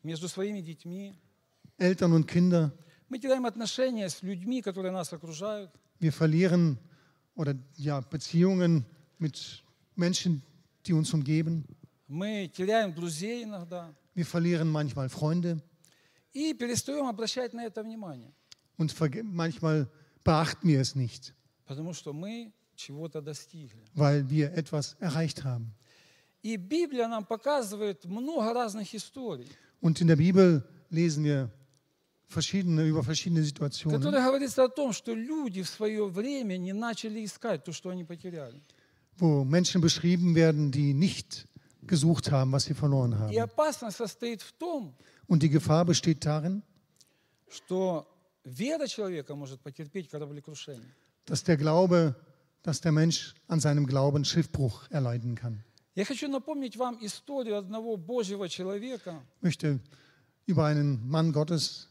между 0.03 0.27
своими 0.27 0.61
детьми. 0.61 1.15
Eltern 1.77 2.13
und 2.13 2.25
Kinder. 2.27 2.71
Мы 3.09 3.19
теряем 3.19 3.45
отношения 3.45 4.09
с 4.09 4.21
людьми, 4.23 4.61
которые 4.61 4.91
нас 4.91 5.11
окружают. 5.13 5.71
Wir 5.99 6.11
verlieren 6.11 6.77
oder 7.35 7.55
ja, 7.75 8.01
Beziehungen 8.01 8.85
mit 9.19 9.63
Menschen, 9.95 10.41
die 10.85 10.93
uns 10.93 11.13
umgeben. 11.13 11.65
Мы 12.07 12.47
теряем 12.53 12.93
друзей 12.93 13.43
иногда. 13.43 13.93
Wir 14.13 14.25
verlieren 14.25 14.69
manchmal 14.71 15.09
Freunde 15.09 15.61
И 16.33 16.53
перестаем 16.53 17.07
обращать 17.07 17.53
на 17.53 17.65
это 17.65 17.81
внимание, 17.81 18.33
und 18.77 18.91
verge- 18.91 19.23
manchmal 19.23 19.89
beachten 20.23 20.67
wir 20.67 20.79
es 20.81 20.95
nicht, 20.95 21.33
потому 21.65 21.93
что 21.93 22.13
мы 22.13 22.51
чего-то 22.75 23.21
достигли. 23.21 23.79
weil 23.93 24.29
wir 24.29 24.51
etwas 24.53 24.95
erreicht 24.99 25.43
haben. 25.43 25.73
И 26.43 26.57
Библия 26.57 27.07
нам 27.07 27.25
показывает 27.25 28.05
много 28.05 28.53
разных 28.53 28.93
историй, 28.93 29.47
Und 29.81 29.99
in 30.01 30.07
der 30.07 30.15
Bibel 30.15 30.63
lesen 30.89 31.23
wir 31.23 31.49
verschiedene, 32.27 32.83
über 32.87 33.03
verschiedene 33.03 33.43
Situationen, 33.43 33.97
которые 33.99 34.23
говорится 34.23 34.63
о 34.63 34.69
том, 34.69 34.93
что 34.93 35.13
люди 35.13 35.61
в 35.63 35.69
свое 35.69 36.07
время 36.07 36.57
не 36.57 36.73
начали 36.73 37.23
искать 37.25 37.63
то, 37.63 37.71
что 37.71 37.89
они 37.89 38.03
потеряли. 38.03 38.61
wo 39.17 39.43
Menschen 39.45 39.79
beschrieben 39.81 40.35
werden, 40.35 40.71
die 40.71 40.93
nicht 40.93 41.47
gesucht 41.83 42.31
haben, 42.31 42.51
was 42.51 42.65
sie 42.65 42.73
verloren 42.73 43.13
И 43.31 43.37
haben. 43.39 43.43
опасность 43.49 43.97
состоит 43.97 44.41
в 44.41 44.51
том, 44.53 44.93
Und 45.27 45.41
die 45.41 45.49
Gefahr 45.49 45.85
besteht 45.85 46.25
darin, 46.25 46.61
что 47.47 48.05
вера 48.43 48.87
человека 48.87 49.35
может 49.35 49.61
потерпеть 49.61 50.09
кораблекрушение. 50.09 50.93
dass 51.25 51.43
der 51.43 51.57
Glaube, 51.57 52.15
dass 52.63 52.81
der 52.81 52.91
Mensch 52.91 53.33
an 53.47 53.59
seinem 53.59 53.85
Glauben 53.87 54.23
Schiffbruch 54.25 54.87
erleiden 54.91 55.35
kann. 55.35 55.63
Я 55.95 56.03
хочу 56.05 56.27
напомнить 56.27 56.75
вам 56.77 56.97
историю 57.01 57.57
одного 57.57 57.95
Божьего 57.97 58.47
человека, 58.49 59.21
Ich 59.37 59.43
möchte 59.43 59.79
über 60.45 60.65
einen 60.65 61.07
Mann 61.07 61.31
Gottes 61.31 61.89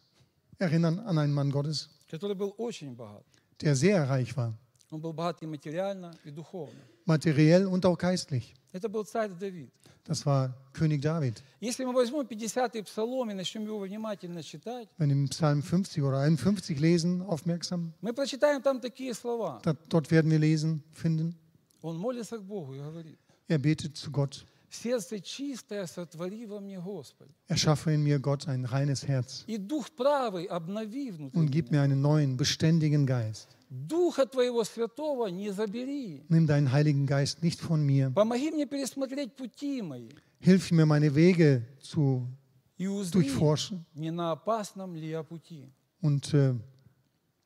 erinnern, 0.59 0.99
an 1.01 1.19
einen 1.19 1.33
Mann 1.33 1.51
Gottes, 1.51 1.89
который 2.11 2.37
был 2.37 2.55
очень 2.59 2.95
богат. 2.95 3.25
der 3.61 3.75
sehr 3.77 4.09
reich 4.09 4.37
war, 4.37 4.53
Он 4.91 5.01
был 5.01 5.13
богат 5.13 5.43
и 5.43 5.47
материально, 5.47 6.15
и 6.25 6.31
духовно. 6.31 6.79
materiell 7.07 7.67
und 7.67 7.85
auch 7.87 7.97
geistlich. 7.99 8.55
Это 8.72 8.88
был 8.90 9.04
царь 9.04 9.30
Давид. 9.30 9.72
Das 10.06 10.26
war 10.26 10.54
König 10.74 11.02
David. 11.02 11.42
Если 11.60 11.86
мы 11.86 11.94
возьмем 11.94 12.22
50-й 12.22 12.84
псалом 12.84 13.30
и 13.30 13.34
начнем 13.34 13.64
его 13.64 13.80
внимательно 13.80 14.42
читать, 14.42 14.88
Wenn 14.98 15.10
wir 15.10 15.28
Psalm 15.30 15.62
50 15.62 16.04
oder 16.04 16.22
51 16.24 16.80
lesen, 16.80 17.22
aufmerksam, 17.24 17.94
мы 18.02 18.14
прочитаем 18.14 18.62
там 18.62 18.80
такие 18.80 19.14
слова. 19.14 19.62
dort 19.90 20.10
werden 20.12 20.32
wir 20.32 20.40
lesen, 20.40 20.82
finden, 20.94 21.36
Он 21.82 21.98
молится 21.98 22.38
к 22.38 22.44
Богу 22.44 22.74
и 22.76 22.80
говорит, 22.80 23.18
er 23.48 23.60
betet 23.60 23.96
zu 23.98 24.12
Gott. 24.12 24.46
«Сердце 24.71 25.21
чистое 25.21 25.87
сотвори 25.87 26.47
во 26.47 26.59
мне, 26.59 26.81
Господи, 26.81 27.31
Erschaffe 27.49 27.93
in 27.93 28.03
mir 28.03 28.19
Gott 28.19 28.49
ein 28.49 28.65
reines 28.65 29.07
Herz 29.07 29.45
и 29.47 29.57
дух 29.57 29.91
правый 29.93 30.47
обнови 30.47 31.11
внутри 31.13 31.39
und 31.39 31.51
gib 31.51 31.71
меня. 31.71 31.83
mir 31.83 31.83
einen 31.83 32.01
neuen, 32.01 32.37
beständigen 32.37 33.07
Geist. 33.07 33.49
Духа 33.71 34.27
Твоего 34.27 34.65
Святого 34.65 35.27
не 35.29 35.51
забери. 35.53 36.25
Nimm 36.29 36.47
deinen 36.47 36.73
Heiligen 36.73 37.07
Geist 37.07 37.43
nicht 37.43 37.61
von 37.61 37.85
mir. 37.87 38.11
Помоги 38.11 38.51
мне 38.51 38.67
пересмотреть 38.67 39.37
пути 39.37 39.81
мои 39.83 40.09
Hilf 40.41 40.73
mir, 40.73 40.87
meine 40.87 41.15
Wege 41.15 41.63
zu 41.81 42.27
и 42.77 42.89
узри, 42.89 43.23
durchforschen 43.23 43.85
не 43.95 44.11
на 44.11 44.33
опасном 44.33 44.97
ли 44.97 45.09
я 45.09 45.23
пути». 45.23 45.71
und 46.01 46.35
äh, 46.35 46.55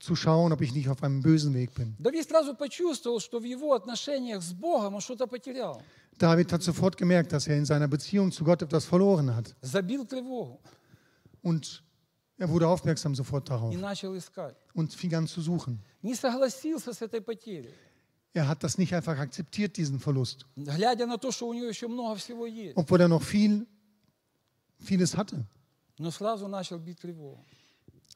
zu 0.01 0.15
schauen, 0.17 0.53
ob 0.53 0.61
ich 0.61 0.73
nicht 0.73 0.89
auf 0.89 1.03
einem 1.03 1.23
bösen 1.23 1.55
Weg 1.55 1.75
bin. 1.75 1.95
Давид 1.99 2.27
сразу 2.29 2.55
почувствовал, 2.55 3.21
что 3.21 3.39
в 3.39 3.45
его 3.45 3.75
отношениях 3.75 4.43
с 4.43 4.53
Богом 4.53 4.95
он 4.95 5.01
что-то 5.01 5.27
потерял. 5.27 5.83
David 6.19 6.53
hat 6.53 6.63
sofort 6.63 6.97
gemerkt, 6.97 7.33
dass 7.33 7.47
er 7.47 7.57
in 7.57 7.65
seiner 7.65 7.87
Beziehung 7.89 8.33
zu 8.33 8.45
Gott 8.45 8.63
etwas 8.63 8.85
verloren 8.85 9.35
hat. 9.35 9.55
Забил 9.63 10.05
тревогу 10.05 10.59
Und 11.43 11.83
er 12.39 12.49
wurde 12.49 12.67
aufmerksam 12.69 13.15
sofort 13.15 13.49
darauf 13.49 13.73
и 13.73 13.77
начал 13.77 14.17
искать. 14.17 14.57
und 14.75 14.93
fing 14.93 15.15
an 15.15 15.27
zu 15.27 15.41
suchen. 15.41 15.79
Не 16.03 16.15
согласился 16.15 16.93
с 16.93 17.03
этой 17.03 17.21
потерей, 17.21 17.73
Er 18.35 18.47
hat 18.47 18.63
das 18.63 18.79
nicht 18.79 18.93
einfach 18.95 19.19
akzeptiert, 19.19 19.77
diesen 19.77 19.99
Verlust, 20.01 20.45
глядя 20.57 21.07
на 21.07 21.17
то, 21.19 21.31
что 21.33 21.47
у 21.49 21.55
него 21.55 21.67
еще 21.67 21.89
много 21.89 22.17
всего 22.17 22.47
есть. 22.47 22.77
obwohl 22.77 23.01
er 23.01 23.09
noch 23.09 23.23
viel, 23.23 23.67
vieles 24.81 25.17
hatte. 25.17 25.45
Но 25.99 26.11
сразу 26.11 26.47
начал 26.49 26.79
бить 26.79 26.99
тревогу. 27.01 27.45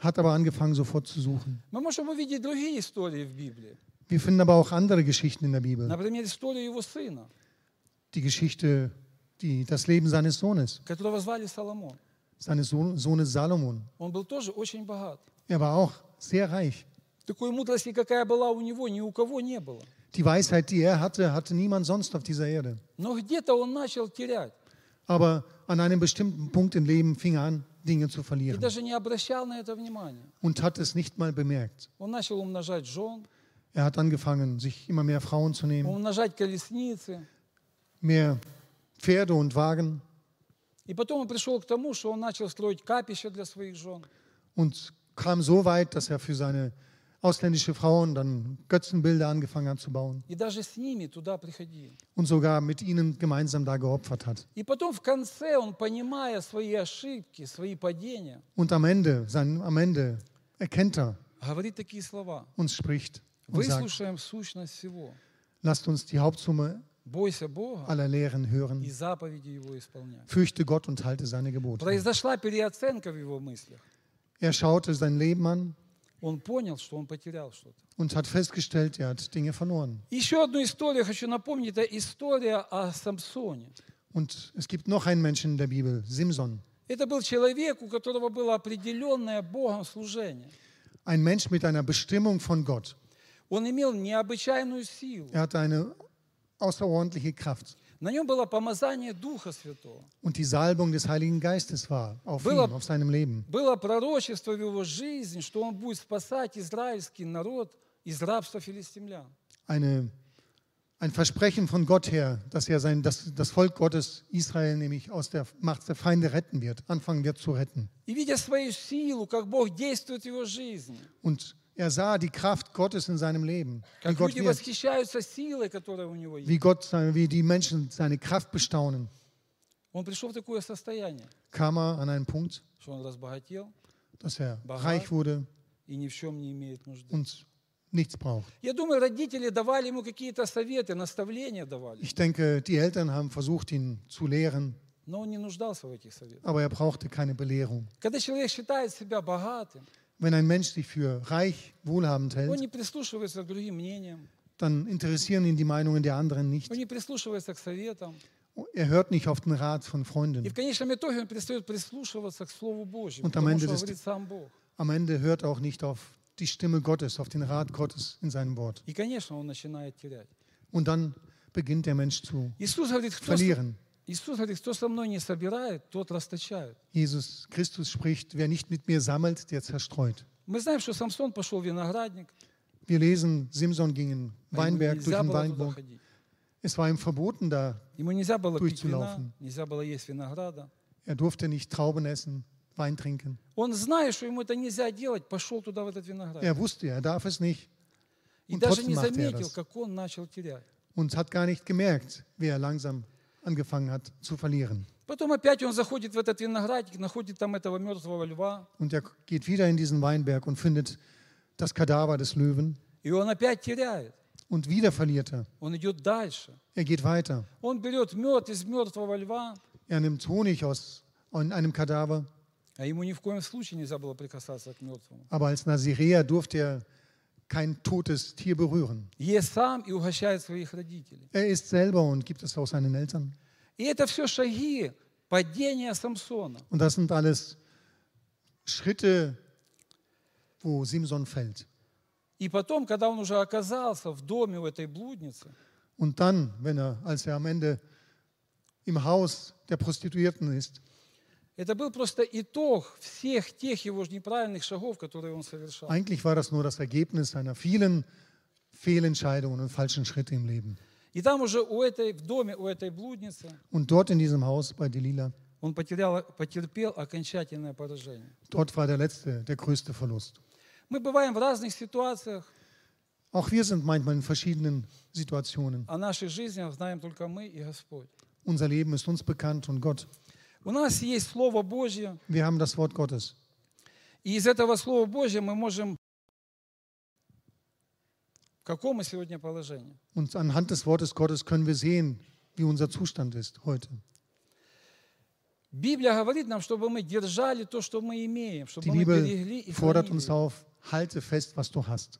Hat 0.00 0.18
aber 0.18 0.32
angefangen, 0.32 0.74
sofort 0.74 1.06
zu 1.06 1.20
suchen. 1.20 1.62
Мы 1.70 1.80
можем 1.80 2.08
увидеть 2.08 2.42
другие 2.42 2.78
истории 2.80 3.24
в 3.24 3.32
Библии. 3.34 3.76
Wir 4.08 4.20
finden 4.20 4.40
aber 4.40 4.54
auch 4.54 4.72
andere 4.72 5.04
Geschichten 5.04 5.44
in 5.44 5.52
der 5.52 5.60
Bibel. 5.60 5.86
Например, 5.86 6.22
историю 6.24 6.64
его 6.64 6.82
сына, 6.82 7.28
Die 8.14 8.20
Geschichte, 8.20 8.90
die, 9.40 9.64
das 9.64 9.86
Leben 9.86 10.08
seines 10.08 10.38
Sohnes, 10.38 10.80
которого 10.84 11.18
звали 11.20 11.46
Соломон. 11.46 11.94
seines 12.38 12.68
Sohn- 12.70 12.96
Sohnes 12.98 13.32
Salomon. 13.32 13.82
Он 13.98 14.12
был 14.12 14.24
тоже 14.24 14.50
очень 14.52 14.84
богат. 14.84 15.18
Er 15.48 15.58
war 15.60 15.74
auch 15.76 15.92
sehr 16.18 16.50
reich. 16.50 16.84
Такой 17.26 17.50
мудрости, 17.52 17.92
какая 17.92 18.24
была 18.24 18.50
у 18.50 18.60
него, 18.60 18.88
ни 18.88 19.00
у 19.00 19.10
кого 19.12 19.40
не 19.40 19.60
было. 19.60 19.80
Die 20.14 20.24
Weisheit, 20.24 20.68
die 20.70 20.82
er 20.82 21.00
hatte, 21.00 21.32
hatte 21.32 21.54
niemand 21.54 21.86
sonst 21.86 22.14
auf 22.14 22.22
dieser 22.22 22.46
Erde. 22.46 22.78
Но 22.98 23.14
где-то 23.16 23.54
он 23.54 23.72
начал 23.72 24.08
терять. 24.08 24.52
Aber 25.06 25.44
an 25.66 25.80
einem 25.80 25.98
bestimmten 26.00 26.50
Punkt 26.52 26.74
im 26.74 26.84
Leben 26.84 27.16
fing 27.16 27.34
er 27.36 27.42
an, 27.42 27.64
Dinge 27.84 28.08
zu 28.08 28.20
и 28.20 28.24
verlieren 28.24 28.60
даже 28.60 28.82
не 28.82 28.92
обращал 28.92 29.46
на 29.46 29.58
это 29.58 29.74
внимания. 29.74 30.22
und 30.42 30.62
hat 30.62 30.78
es 30.78 30.94
nicht 30.94 31.16
mal 31.18 31.32
bemerkt. 31.32 31.88
Он 31.98 32.10
начал 32.10 32.38
умножать 32.40 32.86
жен, 32.86 33.24
Er 33.74 33.84
hat 33.84 33.96
angefangen, 33.96 34.58
sich 34.60 34.88
immer 34.90 35.02
mehr 35.02 35.20
Frauen 35.22 35.54
zu 35.54 35.66
nehmen, 35.66 35.88
умножать 35.88 36.36
колесницы. 36.36 37.26
mehr 38.00 38.38
Pferde 38.98 39.34
und 39.34 39.54
Wagen 39.54 40.00
И 40.86 40.94
потом 40.94 41.20
он 41.20 41.28
пришел 41.28 41.60
к 41.60 41.64
тому, 41.66 41.94
что 41.94 42.12
он 42.12 42.20
начал 42.20 42.48
строить 42.48 42.82
капища 42.84 43.30
для 43.30 43.44
своих 43.44 43.76
жен. 43.76 44.04
und 44.56 44.92
kam 45.14 45.40
so 45.42 45.64
weit, 45.64 45.94
dass 45.94 46.10
er 46.10 46.18
für 46.18 46.34
seine 46.34 46.72
ausländische 47.22 47.72
Frauen 47.72 48.14
dann 48.16 48.58
Götzenbilder 48.68 49.28
angefangen 49.28 49.68
hat 49.68 49.78
zu 49.78 49.92
bauen 49.92 50.24
И 50.28 50.34
даже 50.34 50.62
с 50.64 50.76
ними 50.76 51.06
туда 51.06 51.38
приходил. 51.38 51.92
und 52.16 52.26
sogar 52.26 52.60
mit 52.60 52.82
ihnen 52.82 53.16
gemeinsam 53.18 53.64
da 53.64 53.76
geopfert 53.76 54.26
hat. 54.26 54.46
И 54.56 54.64
потом 54.64 54.92
в 54.92 55.00
конце 55.00 55.56
он, 55.56 55.72
понимая 55.74 56.40
свои 56.40 56.74
ошибки, 56.74 57.44
свои 57.44 57.76
падения, 57.76 58.42
Und 58.56 58.72
am 58.72 58.84
Ende, 58.84 59.28
sein, 59.28 59.62
am 59.62 59.76
Ende 59.78 60.18
erkennt 60.58 60.96
er 60.98 61.16
говорит 61.40 61.76
такие 61.76 62.02
слова. 62.02 62.44
und 62.56 62.70
spricht 62.72 63.22
und 63.46 63.64
sagt, 63.64 63.82
Выслушаем 63.82 64.18
сущность 64.18 64.74
всего. 64.74 65.14
lasst 65.62 65.86
uns 65.86 66.04
die 66.04 66.18
Hauptsumme 66.18 66.82
Бойся 66.82 66.82
Бога 66.82 66.85
aller 67.86 68.08
Lehren 68.08 68.44
и 68.44 68.48
hören. 68.50 68.82
заповеди 68.90 69.48
Его 69.50 69.76
исполняй. 69.76 70.20
Fürchte 70.26 70.64
Gott 70.64 70.88
und 70.88 71.04
halte 71.04 71.26
seine 71.26 71.52
Gebote. 71.52 71.84
Произошла 71.84 72.36
переоценка 72.36 73.12
в 73.12 73.16
его 73.16 73.40
мыслях. 73.40 73.80
Er 74.40 74.52
schaute 74.52 74.94
sein 74.94 75.18
Leben 75.18 75.46
an 75.46 75.74
Он 76.20 76.40
понял, 76.40 76.78
что 76.78 76.96
он 76.96 77.06
потерял 77.08 77.52
что-то. 77.52 77.74
und 77.96 78.14
hat 78.14 78.28
festgestellt, 78.28 79.00
er 79.00 79.08
hat 79.08 79.34
Dinge 79.34 79.52
verloren. 79.52 80.00
Еще 80.10 80.42
одну 80.42 80.62
историю 80.62 81.04
хочу 81.04 81.26
напомнить. 81.26 81.76
Это 81.76 81.82
история 81.82 82.58
о 82.70 82.92
Самсоне. 82.92 83.72
Und 84.12 84.52
es 84.54 84.68
gibt 84.68 84.86
noch 84.86 85.06
einen 85.06 85.20
Menschen 85.22 85.52
in 85.52 85.56
der 85.56 85.66
Bibel, 85.66 86.04
Simson. 86.06 86.60
Это 86.86 87.06
был 87.06 87.22
человек, 87.22 87.80
у 87.82 87.88
которого 87.88 88.28
было 88.28 88.54
определенное 88.54 89.42
Богом 89.42 89.84
служение. 89.84 90.48
Ein 91.04 91.22
Mensch 91.22 91.50
mit 91.50 91.64
einer 91.64 91.82
Bestimmung 91.82 92.38
von 92.38 92.64
Gott. 92.64 92.94
Он 93.48 93.68
имел 93.68 93.92
необычайную 93.92 94.84
силу. 94.84 95.28
Er 95.32 95.40
hatte 95.40 95.58
eine 95.58 95.92
außerordentliche 96.58 97.32
Kraft. 97.32 97.76
На 98.00 98.10
нем 98.10 98.26
было 98.26 98.46
помазание 98.46 99.12
Духа 99.12 99.52
Святого. 99.52 100.04
Und 100.22 100.36
die 100.36 100.44
Salbung 100.44 100.90
des 100.90 101.06
Heiligen 101.06 101.38
Geistes 101.38 101.88
war 101.88 102.20
auf 102.24 102.42
Было- 102.44 102.66
ihm, 102.66 102.72
auf 102.72 102.82
seinem 102.82 103.10
Leben. 103.10 103.44
Было 103.48 103.76
пророчество 103.76 104.56
в 104.56 104.60
его 104.60 104.82
жизни, 104.82 105.40
что 105.40 105.62
он 105.62 105.76
будет 105.76 105.98
спасать 105.98 106.58
израильский 106.58 107.24
народ 107.24 107.72
из 108.04 108.20
рабства 108.20 108.58
филистимлян. 108.60 109.26
Eine, 109.68 110.10
ein 110.98 111.12
Versprechen 111.12 111.68
von 111.68 111.86
Gott 111.86 112.10
her, 112.10 112.40
dass 112.50 112.68
er 112.68 112.80
sein, 112.80 113.02
dass 113.02 113.32
das 113.36 113.50
Volk 113.50 113.76
Gottes 113.76 114.24
Israel 114.30 114.76
nämlich 114.76 115.12
aus 115.12 115.30
der 115.30 115.46
Macht 115.60 115.88
der 115.88 115.94
Feinde 115.94 116.32
retten 116.32 116.60
wird, 116.60 116.82
anfangen 116.88 117.22
wird 117.22 117.38
zu 117.38 117.52
retten. 117.52 117.88
И 118.06 118.14
видя 118.14 118.36
свою 118.36 118.72
силу, 118.72 119.28
как 119.28 119.46
Бог 119.48 119.76
действует 119.76 120.22
в 120.22 120.26
его 120.26 120.44
жизни, 120.44 120.98
Und 121.22 121.54
er 121.76 121.90
sah 121.90 122.18
die 122.18 122.28
Kraft 122.30 122.72
Gottes 122.74 123.08
in 123.08 123.16
seinem 123.18 123.44
Leben, 123.44 123.82
wie 123.82 124.08
как 124.08 124.16
Gott 124.18 124.30
люди 124.34 124.40
wirkt, 124.44 124.58
восхищаются 124.58 125.20
силой, 125.22 125.68
которая 125.68 126.06
у 126.06 126.14
него 126.14 126.38
есть. 126.38 126.48
wie 126.48 126.58
Gott, 126.58 126.84
seine- 126.84 127.14
wie 127.14 127.26
die 127.28 127.42
Menschen 127.42 127.90
seine 127.90 128.18
Kraft 128.18 128.50
bestaunen, 128.52 129.08
Он 129.92 130.04
пришел 130.04 130.30
в 130.30 130.32
такое 130.34 130.60
состояние, 130.62 131.26
kam 131.50 131.76
er 131.76 131.98
an 131.98 132.08
einen 132.08 132.24
Punkt, 132.26 132.62
что 132.78 132.92
он 132.92 133.02
разбогател 133.04 133.70
dass 134.18 134.38
er 134.40 134.56
Baha. 134.66 134.82
reich 134.84 135.10
wurde 135.10 135.44
и 135.86 135.96
ни 135.96 136.08
в 136.08 136.14
чем 136.14 136.40
не 136.40 136.52
имеет 136.52 136.86
нужды. 136.86 137.12
und 137.12 137.44
nichts 137.90 138.16
braucht. 138.16 138.50
Я 138.62 138.72
думаю, 138.72 139.00
родители 139.00 139.50
давали 139.50 139.88
ему 139.88 140.02
какие-то 140.02 140.46
советы, 140.46 140.94
наставления 140.94 141.66
давали, 141.66 142.00
Ich 142.00 142.14
denke, 142.14 142.62
die 142.62 142.76
Eltern 142.76 143.10
haben 143.10 143.30
versucht, 143.30 143.70
ihn 143.72 143.98
zu 144.08 144.26
lehren, 144.26 144.74
но 145.04 145.20
он 145.20 145.30
не 145.30 145.36
нуждался 145.38 145.88
в 145.88 145.92
этих 145.92 146.14
советах. 146.14 146.42
aber 146.44 146.62
er 146.62 146.68
brauchte 146.70 147.08
keine 147.10 147.34
Belehrung. 147.34 147.86
Когда 148.00 148.18
человек 148.18 148.50
считает 148.50 148.92
себя 148.94 149.20
богатым, 149.20 149.84
wenn 150.19 150.33
ein 150.33 150.47
Mensch 150.47 150.69
sich 150.69 150.87
für 150.87 151.21
reich, 151.29 151.73
wohlhabend 151.83 152.35
hält, 152.35 152.49
dann 154.57 154.87
interessieren 154.87 155.45
ihn 155.45 155.55
die 155.55 155.63
Meinungen 155.63 156.01
der 156.01 156.15
anderen 156.15 156.49
nicht. 156.49 156.71
Er 158.73 158.87
hört 158.87 159.11
nicht 159.11 159.27
auf 159.27 159.41
den 159.41 159.51
Rat 159.51 159.83
von 159.83 160.03
Freunden. 160.03 160.43
Und 163.21 163.37
am 163.37 163.47
Ende, 163.47 163.67
des, 163.67 164.07
am 164.77 164.89
Ende 164.89 165.19
hört 165.19 165.43
auch 165.43 165.59
nicht 165.59 165.83
auf 165.83 166.17
die 166.39 166.47
Stimme 166.47 166.81
Gottes, 166.81 167.19
auf 167.19 167.29
den 167.29 167.43
Rat 167.43 167.71
Gottes 167.71 168.17
in 168.21 168.31
seinem 168.31 168.57
Wort. 168.57 168.83
Und 170.71 170.87
dann 170.87 171.13
beginnt 171.53 171.85
der 171.85 171.95
Mensch 171.95 172.23
zu 172.23 172.51
Jesus 172.57 172.89
verlieren. 173.21 173.75
Иисус 174.06 174.36
говорит, 174.36 174.58
кто 174.58 174.74
со 174.74 174.88
мной 174.88 175.08
не 175.08 175.18
собирает, 175.20 175.88
тот 175.90 176.10
расточает. 176.10 176.76
Jesus 176.92 177.46
Christus 177.50 177.88
spricht, 177.90 178.34
wer 178.36 178.48
nicht 178.48 178.68
mit 178.70 178.86
mir 178.88 179.00
sammelt, 179.00 179.50
der 179.50 179.62
zerstreut. 179.62 180.24
Мы 180.46 180.60
знаем, 180.60 180.80
что 180.80 180.92
Самсон 180.92 181.32
пошел 181.32 181.60
в 181.60 181.64
виноградник, 181.64 182.28
Wir 182.88 182.98
lesen, 182.98 183.48
Simson 183.52 183.94
ging 183.94 184.10
in 184.10 184.32
а 184.50 184.56
ему 184.56 184.78
Weinberg, 184.78 184.94
durch 184.96 185.06
нельзя 185.06 185.20
den 185.22 185.28
было 185.28 185.32
туда 185.32 185.42
Weinberg. 185.42 185.74
ходить. 185.74 186.00
Es 186.62 186.76
war 186.78 186.88
ihm 186.88 186.98
verboten, 186.98 187.48
da 187.48 187.80
Ему 187.96 188.10
нельзя 188.12 188.38
было 188.38 188.58
пить 188.58 188.82
вина, 188.82 188.98
Durchzulaufen. 189.16 189.32
нельзя 189.40 189.66
было 189.66 189.80
есть 189.82 190.08
винограда. 190.08 190.68
er 191.06 191.14
durfte 191.14 191.48
nicht 191.48 191.70
Trauben 191.70 192.04
essen, 192.06 192.44
Wein 192.76 192.96
trinken. 192.96 193.38
Он, 193.54 193.72
зная, 193.72 194.10
что 194.12 194.26
ему 194.26 194.42
это 194.42 194.56
нельзя 194.56 194.90
делать, 194.90 195.28
пошел 195.28 195.62
туда, 195.62 195.84
в 195.84 195.88
этот 195.88 196.06
виноград. 196.06 196.42
Er 196.42 196.56
wusste, 196.56 196.88
er 196.88 197.00
darf 197.00 197.24
es 197.24 197.38
nicht 197.38 197.68
И 198.48 198.54
und 198.54 198.62
даже 198.62 198.82
trotzdem 198.82 198.88
не 198.88 198.94
machte 198.96 199.08
er 199.08 199.14
заметил, 199.14 199.46
das. 199.48 199.52
как 199.54 199.76
он 199.76 199.94
начал 199.94 200.26
терять. 200.26 200.64
und 200.96 201.16
hat 201.16 201.30
gar 201.30 201.46
nicht 201.46 201.64
gemerkt, 201.64 202.24
wie 202.36 202.48
er 202.48 202.58
langsam 202.58 203.04
angefangen 203.46 203.90
hat 203.90 204.12
zu 204.20 204.36
verlieren. 204.36 204.86
Потом 205.06 205.32
опять 205.32 205.62
он 205.62 205.72
заходит 205.72 206.14
в 206.14 206.18
этот 206.18 206.40
виноградник, 206.40 206.98
находит 206.98 207.38
там 207.38 207.54
этого 207.54 207.78
мертвого 207.78 208.24
льва, 208.24 208.66
Und 208.78 208.92
er 208.92 209.02
geht 209.26 209.46
wieder 209.46 209.68
in 209.68 209.76
diesen 209.76 210.00
Weinberg 210.00 210.46
und 210.46 210.56
findet 210.58 210.98
das 211.56 211.74
Kadaver 211.74 212.16
des 212.16 212.34
Löwen 212.36 212.76
и 213.02 213.10
он 213.10 213.28
опять 213.28 213.60
теряет. 213.62 214.14
und 214.48 214.68
wieder 214.68 214.92
verliert 214.92 215.32
er. 215.32 215.46
Он 215.60 215.74
идет 215.76 216.02
дальше. 216.02 216.52
Er 216.74 216.84
geht 216.84 217.02
weiter. 217.02 217.44
Он 217.60 217.80
берет 217.80 218.12
мед 218.14 218.48
из 218.48 218.64
мертвого 218.64 219.16
льва, 219.16 219.54
Er 219.88 220.00
nimmt 220.00 220.26
Honig 220.28 220.64
aus 220.64 221.02
einem 221.32 221.72
Kadaver, 221.72 222.24
а 222.78 222.86
ему 222.86 223.02
ни 223.02 223.12
в 223.12 223.20
коем 223.20 223.42
случае 223.42 223.78
нельзя 223.80 223.98
было 223.98 224.14
прикасаться 224.14 224.72
к 224.72 224.80
мертвому. 224.80 225.26
aber 225.30 225.48
als 225.48 225.66
Naziräer 225.66 226.22
durfte 226.24 226.58
er 226.58 226.82
kein 227.47 227.81
totes 227.83 228.35
Tier 228.35 228.55
berühren. 228.55 229.09
Er 231.31 231.47
ist 231.47 231.69
selber 231.69 232.03
und 232.03 232.25
gibt 232.25 232.43
es 232.43 232.57
auch 232.57 232.67
seinen 232.67 232.93
Eltern. 232.95 233.33
Und 236.69 236.79
das 236.79 236.95
sind 236.95 237.11
alles 237.11 237.57
Schritte, 238.65 239.37
wo 240.61 240.83
Simson 240.85 241.25
fällt. 241.25 241.67
Und 245.97 246.19
dann, 246.19 246.53
wenn 246.59 246.77
er, 246.77 246.99
als 247.03 247.25
er 247.25 247.35
am 247.35 247.45
Ende 247.45 247.79
im 248.85 249.03
Haus 249.03 249.53
der 249.69 249.77
Prostituierten 249.77 250.55
ist, 250.55 250.81
это 251.56 251.74
был 251.74 251.90
просто 251.90 252.22
итог 252.22 252.96
всех 253.00 253.56
тех 253.56 253.84
его 253.84 254.04
ж 254.04 254.10
неправильных 254.10 254.62
шагов, 254.64 254.98
которые 254.98 255.34
он 255.34 255.42
совершал. 255.42 255.88
eigentlich 255.90 256.24
war 256.24 256.34
das 256.34 256.50
nur 256.52 256.62
das 256.62 256.78
Ergebnis 256.78 257.30
seiner 257.32 257.54
vielen 257.54 258.04
Fehlentscheidungen 258.72 259.60
und 259.60 259.68
falschen 259.70 260.04
Schritte 260.04 260.34
im 260.34 260.46
Leben. 260.46 260.76
И 261.14 261.20
там 261.20 261.42
уже 261.42 261.60
у 261.62 261.82
этой, 261.82 262.12
в 262.14 262.22
доме 262.22 262.56
у 262.56 262.66
этой 262.66 262.90
блудницы 262.90 263.48
Und 263.70 263.90
dort 263.90 264.08
in 264.10 264.18
diesem 264.18 264.44
Haus 264.44 264.72
bei 264.72 264.88
Delila, 264.88 265.30
он 265.60 265.74
потерял, 265.74 266.22
потерпел 266.22 266.92
окончательное 266.96 267.74
поражение. 267.74 268.30
dort 268.50 268.74
war 268.76 268.86
der 268.86 268.96
letzte, 268.96 269.44
der 269.44 269.56
größte 269.56 269.92
Verlust. 269.92 270.34
Мы 270.88 271.00
бываем 271.00 271.34
в 271.34 271.38
разных 271.38 271.72
ситуациях, 271.74 272.44
Auch 273.34 273.50
wir 273.50 273.64
sind 273.64 273.84
manchmal 273.84 274.14
in 274.14 274.22
verschiedenen 274.22 274.86
Situationen. 275.12 275.84
о 275.86 275.98
наших 275.98 276.30
жизнях 276.30 276.72
знаем 276.74 276.98
только 277.00 277.28
мы 277.28 277.46
и 277.46 277.62
Господь. 277.62 278.08
Unser 278.44 278.68
Leben 278.68 278.94
ist 278.94 279.06
uns 279.06 279.22
bekannt 279.22 279.68
und 279.68 279.80
Gott. 279.80 280.06
У 280.67 280.71
нас 280.71 281.01
есть 281.01 281.27
Слово 281.29 281.61
Божье, 281.61 282.17
Wir 282.27 282.43
haben 282.45 282.59
das 282.59 282.75
Wort 282.75 282.93
Gottes. 282.93 283.33
и 284.25 284.35
из 284.35 284.45
этого 284.45 284.75
Слова 284.75 285.05
Божьего 285.05 285.41
мы 285.41 285.55
можем... 285.55 285.95
В 288.63 288.65
каком 288.65 288.97
мы 288.97 289.05
сегодня 289.05 289.39
положении? 289.39 289.97
Und 290.13 290.35
anhand 290.35 290.69
des 290.69 290.85
Wortes 290.85 291.15
Gottes 291.15 291.45
können 291.45 291.65
wir 291.65 291.73
sehen, 291.73 292.19
wie 292.57 292.65
unser 292.65 292.89
Zustand 292.89 293.33
ist 293.35 293.63
heute. 293.63 293.87
Библия 295.71 296.13
говорит 296.13 296.47
нам, 296.47 296.59
чтобы 296.59 296.89
мы 296.89 297.01
держали 297.01 297.63
то, 297.63 297.79
что 297.79 298.01
мы 298.01 298.25
имеем, 298.25 298.67
чтобы 298.67 298.87
Die 298.87 298.91
мы 298.91 299.03
Bibel 299.03 299.23
берегли 299.23 299.59
и 299.61 299.71
fordert 299.71 300.09
uns 300.09 300.29
auf, 300.29 300.65
halte 300.91 301.21
fest, 301.21 301.55
was 301.55 301.71
du 301.71 301.81
hast. 301.87 302.19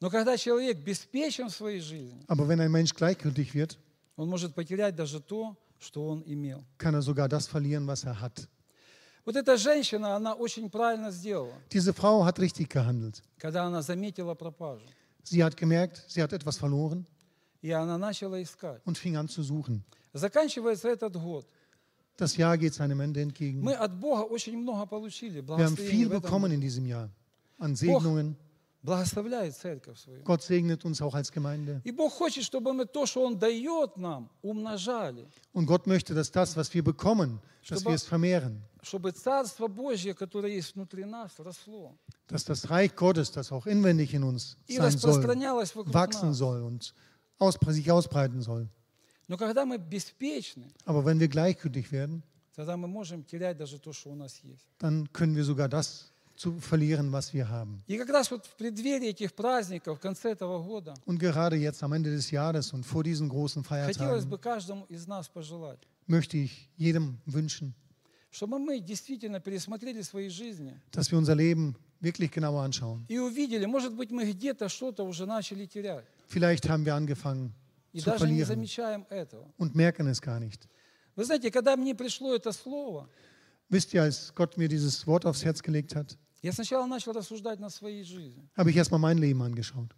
Но 0.00 0.08
когда 0.08 0.38
человек 0.38 0.78
беспечен 0.78 1.50
в 1.50 1.52
своей 1.54 1.80
жизни, 1.80 2.24
Aber 2.26 2.48
wenn 2.48 2.58
ein 2.58 2.72
Mensch 2.72 2.94
gleichgültig 2.94 3.52
wird, 3.52 3.76
он 4.16 4.30
может 4.30 4.54
потерять 4.54 4.96
даже 4.96 5.20
то, 5.20 5.54
что 5.79 6.07
он 6.07 6.23
имел. 6.25 6.63
kann 6.77 6.93
er 6.95 7.01
sogar 7.01 7.27
das 7.29 7.47
verlieren, 7.47 7.85
was 7.87 8.03
er 8.03 8.19
hat. 8.21 8.47
Вот 9.25 9.35
эта 9.35 9.57
женщина, 9.57 10.15
она 10.15 10.33
очень 10.35 10.69
правильно 10.69 11.11
сделала, 11.11 11.53
Diese 11.71 11.93
Frau 11.93 12.23
hat 12.25 12.37
richtig 12.39 12.69
gehandelt. 12.69 13.21
когда 13.39 13.63
она 13.65 13.81
заметила 13.81 14.35
пропажу. 14.35 14.85
Sie 15.23 15.43
hat 15.43 15.57
gemerkt, 15.57 16.03
sie 16.07 16.21
hat 16.21 16.31
etwas 16.33 16.57
verloren 16.57 17.05
И 17.61 17.71
она 17.71 17.97
начала 17.97 18.41
искать. 18.41 18.81
und 18.85 18.97
fing 18.97 19.15
an 19.17 19.27
zu 19.27 19.41
suchen. 19.41 19.83
Заканчивается 20.13 20.87
этот 20.89 21.15
год. 21.17 21.45
Das 22.17 22.37
Jahr 22.37 22.57
geht 22.57 22.73
seinem 22.73 23.01
Ende 23.01 23.21
entgegen. 23.21 23.61
Мы 23.61 23.73
от 23.73 23.93
Бога 23.99 24.21
очень 24.23 24.57
много 24.57 24.85
получили. 24.85 25.41
Wir 25.41 25.57
haben 25.57 25.75
благословений 25.75 25.89
viel 25.91 26.07
в 26.09 26.11
этом 26.11 26.21
bekommen 26.21 26.51
году. 26.51 26.53
in 26.55 26.61
diesem 26.61 26.85
Jahr 26.85 27.09
an 27.57 27.75
Segnungen. 27.75 28.37
Благословляет 28.83 29.55
церковь 29.55 29.97
свою. 29.99 30.23
Gott 30.23 30.43
segnet 30.43 30.85
uns 30.85 31.01
auch 31.01 31.15
als 31.15 31.31
Gemeinde. 31.31 31.81
И 31.83 31.91
Бог 31.91 32.13
хочет, 32.13 32.43
чтобы 32.43 32.71
мы 32.73 32.85
то, 32.85 33.07
что 33.07 33.25
Он 33.25 33.37
дает 33.39 33.97
нам, 33.97 34.29
умножали. 34.43 35.27
Und 35.53 35.65
Gott 35.65 35.87
möchte, 35.87 36.13
dass 36.13 36.29
das, 36.29 36.55
was 36.55 36.71
wir 36.73 36.83
bekommen, 36.83 37.39
dass 37.67 37.79
Чтобы- 37.79 37.91
wir 37.91 37.95
es 37.95 38.03
vermehren. 38.03 38.61
Чтобы 38.83 39.11
Царство 39.11 39.67
Божье, 39.67 40.13
которое 40.13 40.53
есть 40.53 40.75
внутри 40.75 41.03
нас, 41.05 41.31
росло. 41.39 41.97
Dass 42.27 42.43
das 42.45 42.69
Reich 42.69 42.95
Gottes, 42.95 43.31
das 43.31 43.51
auch 43.51 43.65
inwendig 43.65 44.13
in 44.13 44.23
uns 44.23 44.55
И 44.67 44.77
sein 44.77 44.91
soll, 44.91 45.13
распространялось 45.15 45.73
вокруг 45.75 45.91
wachsen 45.91 46.29
нас. 46.29 46.37
soll 46.37 46.61
und 46.61 46.93
auspre- 47.39 47.71
sich 47.73 47.89
ausbreiten 47.91 48.41
soll. 48.43 48.67
Но 49.27 49.37
когда 49.37 49.65
мы 49.65 49.79
беспечны, 49.79 50.67
Aber 50.85 51.03
wenn 51.03 51.19
wir 51.19 51.27
gleichgültig 51.27 51.91
werden, 51.91 52.21
тогда 52.55 52.77
мы 52.77 52.87
можем 52.87 53.25
терять 53.25 53.57
даже 53.57 53.79
то, 53.79 53.91
что 53.91 54.11
у 54.11 54.15
нас 54.15 54.39
есть. 54.43 54.67
dann 54.77 55.11
können 55.11 55.35
wir 55.35 55.43
sogar 55.43 55.67
das 55.67 56.11
zu 56.40 56.58
verlieren, 56.58 57.12
was 57.12 57.34
wir 57.34 57.46
haben. 57.50 57.82
Und 61.04 61.18
gerade 61.18 61.56
jetzt 61.56 61.82
am 61.82 61.92
Ende 61.92 62.10
des 62.10 62.30
Jahres 62.30 62.72
und 62.72 62.84
vor 62.84 63.04
diesen 63.04 63.28
großen 63.28 63.62
Feiertagen 63.62 64.30
möchte 66.06 66.38
ich 66.38 66.70
jedem 66.78 67.18
wünschen, 67.26 67.74
dass 70.92 71.10
wir 71.10 71.18
unser 71.18 71.34
Leben 71.34 71.74
wirklich 72.00 72.30
genauer 72.30 72.62
anschauen. 72.62 73.04
Vielleicht 76.26 76.68
haben 76.70 76.86
wir 76.86 76.94
angefangen 76.94 77.52
zu 77.94 78.10
verlieren 78.16 78.66
und 79.58 79.74
merken 79.74 80.06
es 80.06 80.22
gar 80.22 80.40
nicht. 80.40 80.66
Wisst 83.68 83.92
ihr, 83.92 84.02
als 84.02 84.34
Gott 84.34 84.56
mir 84.56 84.68
dieses 84.68 85.06
Wort 85.06 85.26
aufs 85.26 85.44
Herz 85.44 85.62
gelegt 85.62 85.94
hat, 85.94 86.16
я 86.41 86.51
сначала 86.51 86.85
начал 86.85 87.11
рассуждать 87.13 87.59
над 87.59 87.73
своей 87.73 88.03
жизнью. 88.03 88.47
habe 88.55 88.69
ich 88.71 88.77
erstmal 88.77 88.99
mein 88.99 89.17
Leben 89.17 89.41
angeschaut. 89.41 89.89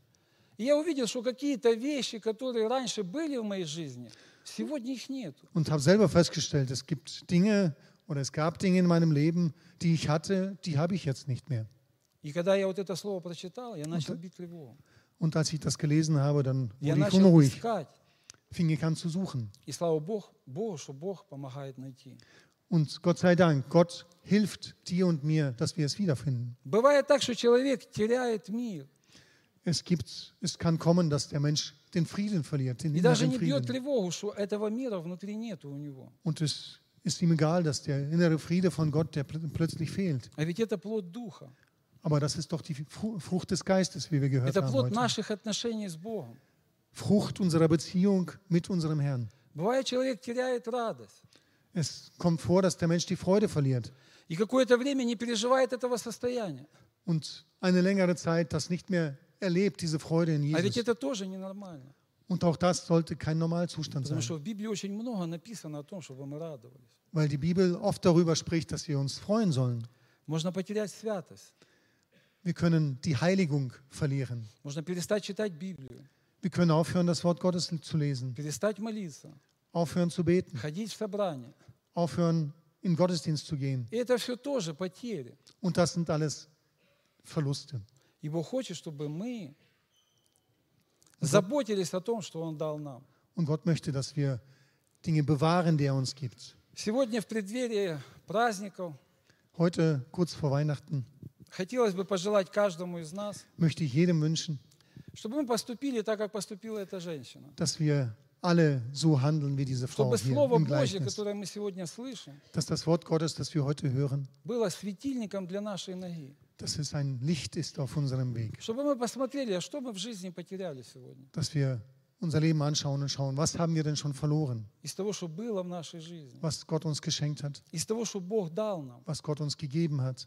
И 0.58 0.64
я 0.64 0.76
увидел, 0.78 1.06
что 1.08 1.22
какие-то 1.22 1.72
вещи, 1.74 2.18
которые 2.20 2.68
раньше 2.68 3.04
были 3.04 3.38
в 3.38 3.44
моей 3.44 3.66
жизни, 3.66 4.10
сегодня 4.44 4.94
их 4.94 5.08
нет. 5.10 5.36
Und 5.54 5.70
habe 5.70 5.82
selber 5.82 6.10
festgestellt, 6.10 6.72
es 6.72 6.86
gibt 6.86 7.30
Dinge 7.30 7.76
oder 8.08 8.22
es 8.22 8.32
gab 8.32 8.58
Dinge 8.58 8.80
in 8.80 8.88
meinem 8.88 9.12
Leben, 9.12 9.54
die 9.82 9.94
ich 9.94 10.10
hatte, 10.10 10.58
die 10.66 10.78
habe 10.78 10.96
ich 10.96 11.06
jetzt 11.06 11.28
nicht 11.28 11.50
mehr. 11.50 11.68
И 12.24 12.32
когда 12.34 12.56
я 12.56 12.66
вот 12.68 12.80
это 12.80 12.96
слово 12.96 13.20
прочитал, 13.20 13.76
я 13.76 13.86
начал 13.86 14.16
бить 14.16 14.34
тревогу. 14.36 14.76
Und 15.20 15.36
als 15.36 15.52
ich 15.54 15.60
das 15.60 15.78
gelesen 15.78 16.18
habe, 16.20 16.44
dann 16.44 16.72
Я 16.80 16.94
wurde 16.96 17.00
ich 17.00 17.14
начал 17.14 17.18
unruhig, 17.28 17.56
искать. 17.58 17.88
fing 18.52 18.70
ich 18.70 18.84
an 18.84 18.96
zu 18.96 19.10
suchen. 19.10 19.50
И 19.68 19.72
слава 19.72 20.00
Богу, 20.00 20.26
Богу, 20.48 20.78
что 20.78 20.94
Бог 20.94 21.26
помогает 21.28 21.78
найти. 21.78 22.18
Und 22.72 23.02
Gott 23.02 23.18
sei 23.20 23.36
Dank, 23.36 23.70
Gott 23.70 24.06
hilft 24.24 24.76
dir 24.90 25.08
und 25.08 25.24
mir, 25.24 25.52
dass 25.54 25.78
wir 25.78 25.86
es 25.86 25.98
wiederfinden. 26.00 26.58
Бывает 26.66 27.08
так, 27.08 27.22
что 27.24 27.34
человек 27.36 27.90
теряет 27.92 28.50
мир 28.50 28.86
Es 29.64 29.84
gibt, 29.84 30.34
es 30.42 30.58
kann 30.58 30.78
kommen, 30.80 31.10
dass 31.10 31.28
der 31.30 31.40
Mensch 31.42 31.74
den 31.94 32.06
Frieden 32.06 32.44
verliert, 32.44 32.84
den 32.84 32.94
и 32.96 33.02
даже 33.02 33.26
inneren 33.26 33.32
не 33.32 33.38
бьет 33.48 33.66
Frieden. 33.66 33.68
тревогу, 33.68 34.12
что 34.12 34.32
этого 34.34 34.70
мира 34.70 35.00
внутри 35.00 35.36
нет 35.36 35.64
у 35.66 35.76
него. 35.78 36.12
Und 36.24 36.42
es 36.42 36.80
ist 37.04 37.22
ihm 37.22 37.32
egal, 37.34 37.64
dass 37.64 37.82
der 37.84 38.10
innere 38.10 38.38
Friede 38.40 38.70
von 38.72 38.92
Gott, 38.92 39.16
der 39.16 39.26
pl- 39.26 39.50
plötzlich 39.54 39.90
fehlt. 39.92 40.30
А 40.36 40.44
ведь 40.46 40.60
это 40.60 40.78
плод 40.78 41.12
Духа. 41.12 41.50
Aber 42.02 42.20
das 42.22 42.36
ist 42.38 42.52
doch 42.54 42.62
die 42.62 42.76
Fru- 42.76 43.20
Frucht 43.20 43.52
des 43.52 43.64
Geistes, 43.66 44.10
wie 44.12 44.22
wir 44.22 44.30
gehört 44.30 44.50
Это 44.56 44.62
haben 44.64 44.72
плод 44.72 44.86
heute. 44.86 44.96
наших 44.96 45.32
отношений 45.32 45.88
с 45.90 45.96
Богом. 45.98 46.38
Frucht 46.94 47.40
unserer 47.40 47.68
Beziehung 47.68 48.32
mit 48.50 48.70
unserem 48.70 49.00
Herrn. 49.00 49.30
Бывает, 49.54 49.86
человек 49.86 50.22
теряет 50.22 50.68
радость. 50.68 51.24
Es 51.74 52.12
kommt 52.18 52.42
vor, 52.42 52.62
dass 52.62 52.76
der 52.78 52.88
Mensch 52.88 53.06
die 53.06 53.16
Freude 53.16 53.48
verliert 53.48 53.92
И 54.30 54.36
какое-то 54.36 54.78
время 54.78 55.04
не 55.04 55.16
переживает 55.16 55.72
этого 55.74 55.98
состояния. 55.98 56.66
und 57.06 57.46
eine 57.62 57.82
längere 57.82 58.16
Zeit 58.16 58.52
das 58.54 58.70
nicht 58.70 58.90
mehr 58.90 59.18
erlebt, 59.40 59.82
diese 59.82 60.00
Freude 60.00 60.34
in 60.36 60.42
А 60.56 60.62
ведь 60.62 60.76
Jesus. 60.76 60.88
это 60.90 60.96
тоже 60.96 61.26
ненормально. 61.28 61.94
Und 62.30 62.44
auch 62.44 62.58
das 62.58 62.86
sollte 62.86 63.16
kein 63.16 63.38
Normalzustand 63.38 64.04
Потому 64.06 64.20
sein, 64.20 64.26
что 64.26 64.36
в 64.38 64.42
Библии 64.42 64.68
очень 64.68 64.92
много 64.94 65.26
написано 65.26 65.80
о 65.80 65.84
том, 65.84 66.02
чтобы 66.02 66.26
мы 66.26 66.38
радовались. 66.40 66.82
weil 67.14 67.30
die 67.30 67.38
Bibel 67.38 67.76
oft 67.76 68.04
darüber 68.04 68.36
spricht, 68.36 68.72
dass 68.72 68.88
wir 68.88 69.00
uns 69.00 69.18
freuen 69.18 69.52
sollen. 69.54 69.88
Можно 70.26 70.52
потерять 70.52 70.92
святость. 70.92 71.54
Wir 72.44 72.54
können 72.54 73.00
die 73.02 73.16
Heiligung 73.16 73.72
verlieren. 73.90 74.46
Можно 74.64 74.82
перестать 74.84 75.24
читать 75.24 75.54
Библию. 75.58 76.04
Wir 76.42 76.50
können 76.50 76.72
aufhören, 76.72 77.08
das 77.08 77.24
Wort 77.24 77.40
Gottes 77.40 77.72
zu 77.82 77.98
lesen, 77.98 78.34
Перестать 78.36 78.78
молиться. 78.80 79.32
Aufhören 79.73 80.11
zu 80.11 80.23
beten, 80.25 80.57
Ходить 80.57 80.93
в 80.93 80.97
собрание. 80.97 81.53
aufhören, 81.95 82.53
in 82.83 82.97
Gottesdienst 82.97 83.47
zu 83.47 83.57
gehen. 83.57 83.87
И 83.91 83.97
это 83.97 84.17
все 84.19 84.37
тоже 84.37 84.75
потери. 84.75 85.37
Und 85.61 85.77
das 85.77 85.93
sind 85.95 86.09
alles 86.11 86.49
Verluste. 87.25 87.81
И 88.23 88.29
Бог 88.29 88.47
хочет, 88.47 88.77
чтобы 88.77 89.09
мы 89.09 89.55
заботились 91.21 91.93
о 91.95 92.01
том, 92.01 92.23
что 92.23 92.43
Он 92.43 92.57
дал 92.57 92.79
нам. 92.79 93.05
Und 93.37 93.47
Gott 93.47 93.65
möchte, 93.65 93.93
dass 93.93 94.15
wir 94.17 94.41
Dinge 95.07 95.23
bewahren, 95.23 95.77
die 95.79 95.85
er 95.87 95.95
uns 95.95 96.15
gibt. 96.15 96.55
Сегодня 96.75 97.21
в 97.21 97.27
преддверии 97.27 97.99
праздников 98.27 98.95
Heute, 99.59 100.05
kurz 100.11 100.33
vor 100.33 100.51
Weihnachten, 100.51 101.05
хотелось 101.51 101.95
бы 101.95 102.05
пожелать 102.07 102.51
каждому 102.51 102.99
из 102.99 103.13
нас, 103.13 103.45
möchte 103.59 103.85
ich 103.85 103.93
jedem 103.93 104.21
wünschen, 104.21 104.59
чтобы 105.15 105.37
мы 105.43 105.47
поступили 105.47 106.01
так, 106.03 106.19
как 106.19 106.33
поступила 106.33 106.79
эта 106.79 106.99
женщина. 107.01 107.53
dass 107.57 107.79
wir 107.79 108.15
alle 108.43 108.83
so 108.93 109.21
handeln 109.21 109.57
wie 109.57 109.65
diese 109.65 109.87
Frau 109.87 110.11
hier 110.25 110.35
im 110.57 110.65
Gleichnis. 110.67 111.15
Dass 112.53 112.67
das 112.67 112.87
Wort 112.87 113.05
Gottes, 113.05 113.35
das 113.35 113.55
wir 113.55 113.65
heute 113.65 113.91
hören, 113.93 114.29
dass 116.59 116.79
es 116.79 116.95
ein 116.95 117.19
Licht 117.21 117.57
ist 117.57 117.79
auf 117.79 117.97
unserem 117.97 118.35
Weg. 118.35 118.59
Dass 121.33 121.55
wir 121.55 121.81
unser 122.21 122.39
Leben 122.41 122.63
anschauen 122.63 123.03
und 123.03 123.09
schauen, 123.09 123.37
was 123.37 123.59
haben 123.59 123.75
wir 123.75 123.83
denn 123.83 123.97
schon 123.97 124.13
verloren? 124.15 124.67
Was 126.41 126.65
Gott 126.67 126.85
uns 126.85 127.01
geschenkt 127.03 127.43
hat. 127.43 127.63
Was 129.07 129.23
Gott 129.23 129.41
uns 129.41 129.57
gegeben 129.57 130.01
hat. 130.01 130.27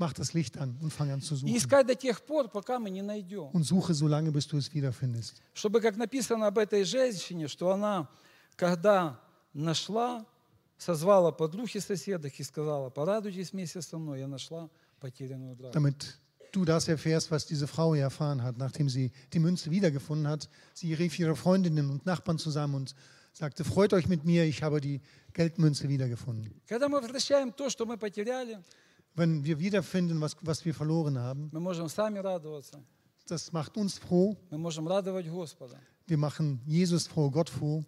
Mach 0.00 0.12
das 0.12 0.34
Licht 0.34 0.58
an 0.58 0.76
und 0.82 0.92
fang 0.92 1.10
an 1.10 1.20
zu 1.22 1.34
И 1.34 1.38
suchen. 1.38 1.56
искать 1.56 1.86
до 1.86 1.94
тех 1.94 2.20
пор, 2.22 2.48
пока 2.48 2.78
мы 2.78 2.90
не 2.90 3.02
найдем. 3.02 3.50
Und 3.52 3.64
suche 3.64 3.94
so 3.94 4.06
lange, 4.06 4.30
bis 4.30 4.46
du 4.46 4.58
es 4.58 4.72
wiederfindest. 4.72 5.40
Чтобы, 5.54 5.80
как 5.80 5.96
написано 5.96 6.46
об 6.46 6.58
этой 6.58 6.84
женщине, 6.84 7.48
что 7.48 7.70
она, 7.70 8.08
когда 8.56 9.18
нашла, 9.54 10.26
созвала 10.78 11.32
подруги 11.32 11.78
соседок 11.78 12.38
и 12.38 12.42
сказала, 12.42 12.90
порадуйтесь 12.90 13.52
вместе 13.52 13.80
со 13.80 13.96
мной, 13.98 14.20
я 14.20 14.28
нашла 14.28 14.68
потерянную 15.00 15.56
драхму. 15.56 15.72
Damit 15.72 16.18
du 16.52 16.64
das 16.64 16.88
erfährst, 16.88 17.30
was 17.30 17.46
diese 17.46 17.66
Frau 17.66 17.94
hier 17.94 18.04
erfahren 18.04 18.42
hat, 18.42 18.56
nachdem 18.58 18.88
sie 18.88 19.12
die 19.32 19.38
Münze 19.38 19.70
wiedergefunden 19.70 20.26
hat. 20.28 20.48
Sie 20.74 20.94
rief 20.94 21.18
ihre 21.18 21.36
Freundinnen 21.36 21.90
und 21.90 22.06
Nachbarn 22.06 22.38
zusammen 22.38 22.74
und 22.76 22.94
sagte, 23.32 23.64
freut 23.64 23.92
euch 23.92 24.08
mit 24.08 24.24
mir, 24.24 24.44
ich 24.44 24.62
habe 24.62 24.80
die 24.80 25.00
Geldmünze 25.34 25.88
wiedergefunden. 25.88 26.54
Когда 26.66 26.88
мы 26.88 27.00
возвращаем 27.00 27.52
то, 27.52 27.68
что 27.68 27.84
мы 27.84 27.98
потеряли, 27.98 28.58
wenn 29.15 29.43
wir 29.43 29.59
wiederfinden, 29.59 30.21
was, 30.21 30.35
was 30.41 30.65
wir 30.65 30.73
verloren 30.73 31.17
haben. 31.17 31.49
Das 33.27 33.51
macht 33.51 33.77
uns 33.77 33.97
froh. 33.97 34.35
Wir 36.07 36.17
machen 36.17 36.59
Jesus 36.65 37.07
froh, 37.07 37.29
Gott 37.29 37.49
froh. 37.49 37.83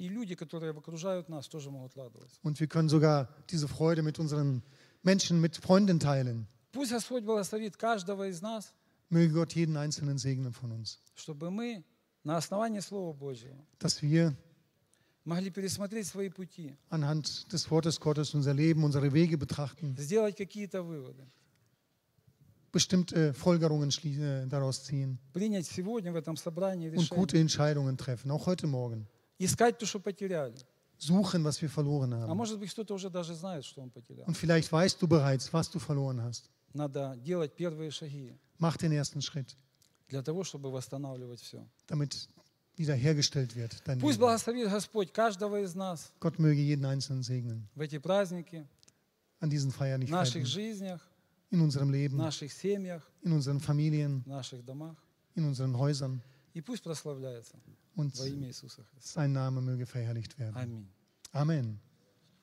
Und 2.44 2.60
wir 2.60 2.68
können 2.68 2.90
sogar 2.90 3.28
diese 3.50 3.68
Freude 3.68 4.04
mit 4.04 4.20
unseren 4.20 4.62
Menschen, 5.02 5.42
mit 5.42 5.58
Freunden 5.58 6.00
teilen. 6.00 6.48
Möge 9.10 9.34
Gott 9.34 9.54
jeden 9.54 9.76
einzelnen 9.78 10.18
segnen 10.18 10.54
von 10.54 10.72
uns. 10.72 11.00
Dass 13.80 14.02
wir 14.02 14.36
Anhand 16.90 17.52
des 17.52 17.70
Wortes 17.72 18.00
Gottes 18.00 18.34
unser 18.34 18.54
Leben, 18.54 18.84
unsere 18.84 19.14
Wege 19.14 19.38
betrachten. 19.38 19.96
Bestimmte 22.72 23.30
äh, 23.30 23.34
Folgerungen 23.34 23.90
äh, 23.90 24.48
daraus 24.48 24.84
ziehen. 24.84 25.20
Und 26.98 27.10
gute 27.10 27.38
Entscheidungen 27.40 27.96
treffen, 27.98 28.32
auch 28.32 28.48
heute 28.48 28.68
Morgen. 28.68 29.08
Suchen, 30.98 31.44
was 31.44 31.62
wir 31.62 31.70
verloren 31.70 32.14
haben. 32.14 32.30
Und 34.28 34.36
vielleicht 34.38 34.72
weißt 34.72 35.02
du 35.02 35.08
bereits, 35.08 35.52
was 35.54 35.70
du 35.70 35.80
verloren 35.80 36.22
hast. 36.22 36.50
Mach 38.58 38.76
den 38.78 38.92
ersten 38.92 39.22
Schritt. 39.22 39.56
Damit 41.88 42.28
wiederhergestellt 42.77 43.57
wird. 43.57 43.83
Dein 43.87 43.99
Пусть 43.99 44.19
Leben. 44.19 44.27
благословит 44.27 44.69
Господь 44.71 45.12
каждого 45.12 45.61
из 45.62 45.75
нас 45.75 46.12
Gott 46.21 46.38
möge 46.38 46.61
jeden 46.61 46.85
Einzelnen 46.85 47.23
segnen 47.23 47.69
в 47.75 47.81
эти 47.81 47.99
праздники, 47.99 48.67
an 49.41 49.51
diesen 49.51 49.71
в 49.73 49.79
наших 49.81 50.43
Feierlichkeiten, 50.43 50.47
жизнях, 50.47 51.01
in 51.51 51.61
unserem 51.61 51.88
в 51.88 51.93
Leben, 51.93 52.17
наших 52.17 52.53
семьях, 52.53 53.03
in 53.23 53.33
unseren 53.33 53.61
Familien, 53.61 54.23
в 54.25 54.29
наших 54.29 54.64
домах. 54.64 54.97
in 55.35 55.45
unseren 55.45 55.77
Häusern 55.77 56.21
И 56.55 56.61
пусть 56.61 56.83
прославляется 56.83 57.57
und 57.97 58.17
во 58.19 58.27
имя 58.27 58.49
Иисуса 58.49 58.85
Христа. 58.93 59.21
sein 59.23 59.33
Name 59.33 59.61
möge 59.61 59.87
verherrlicht 59.87 60.38
werden. 60.38 60.57
Аминь. 60.57 60.88
Amen. 61.33 61.79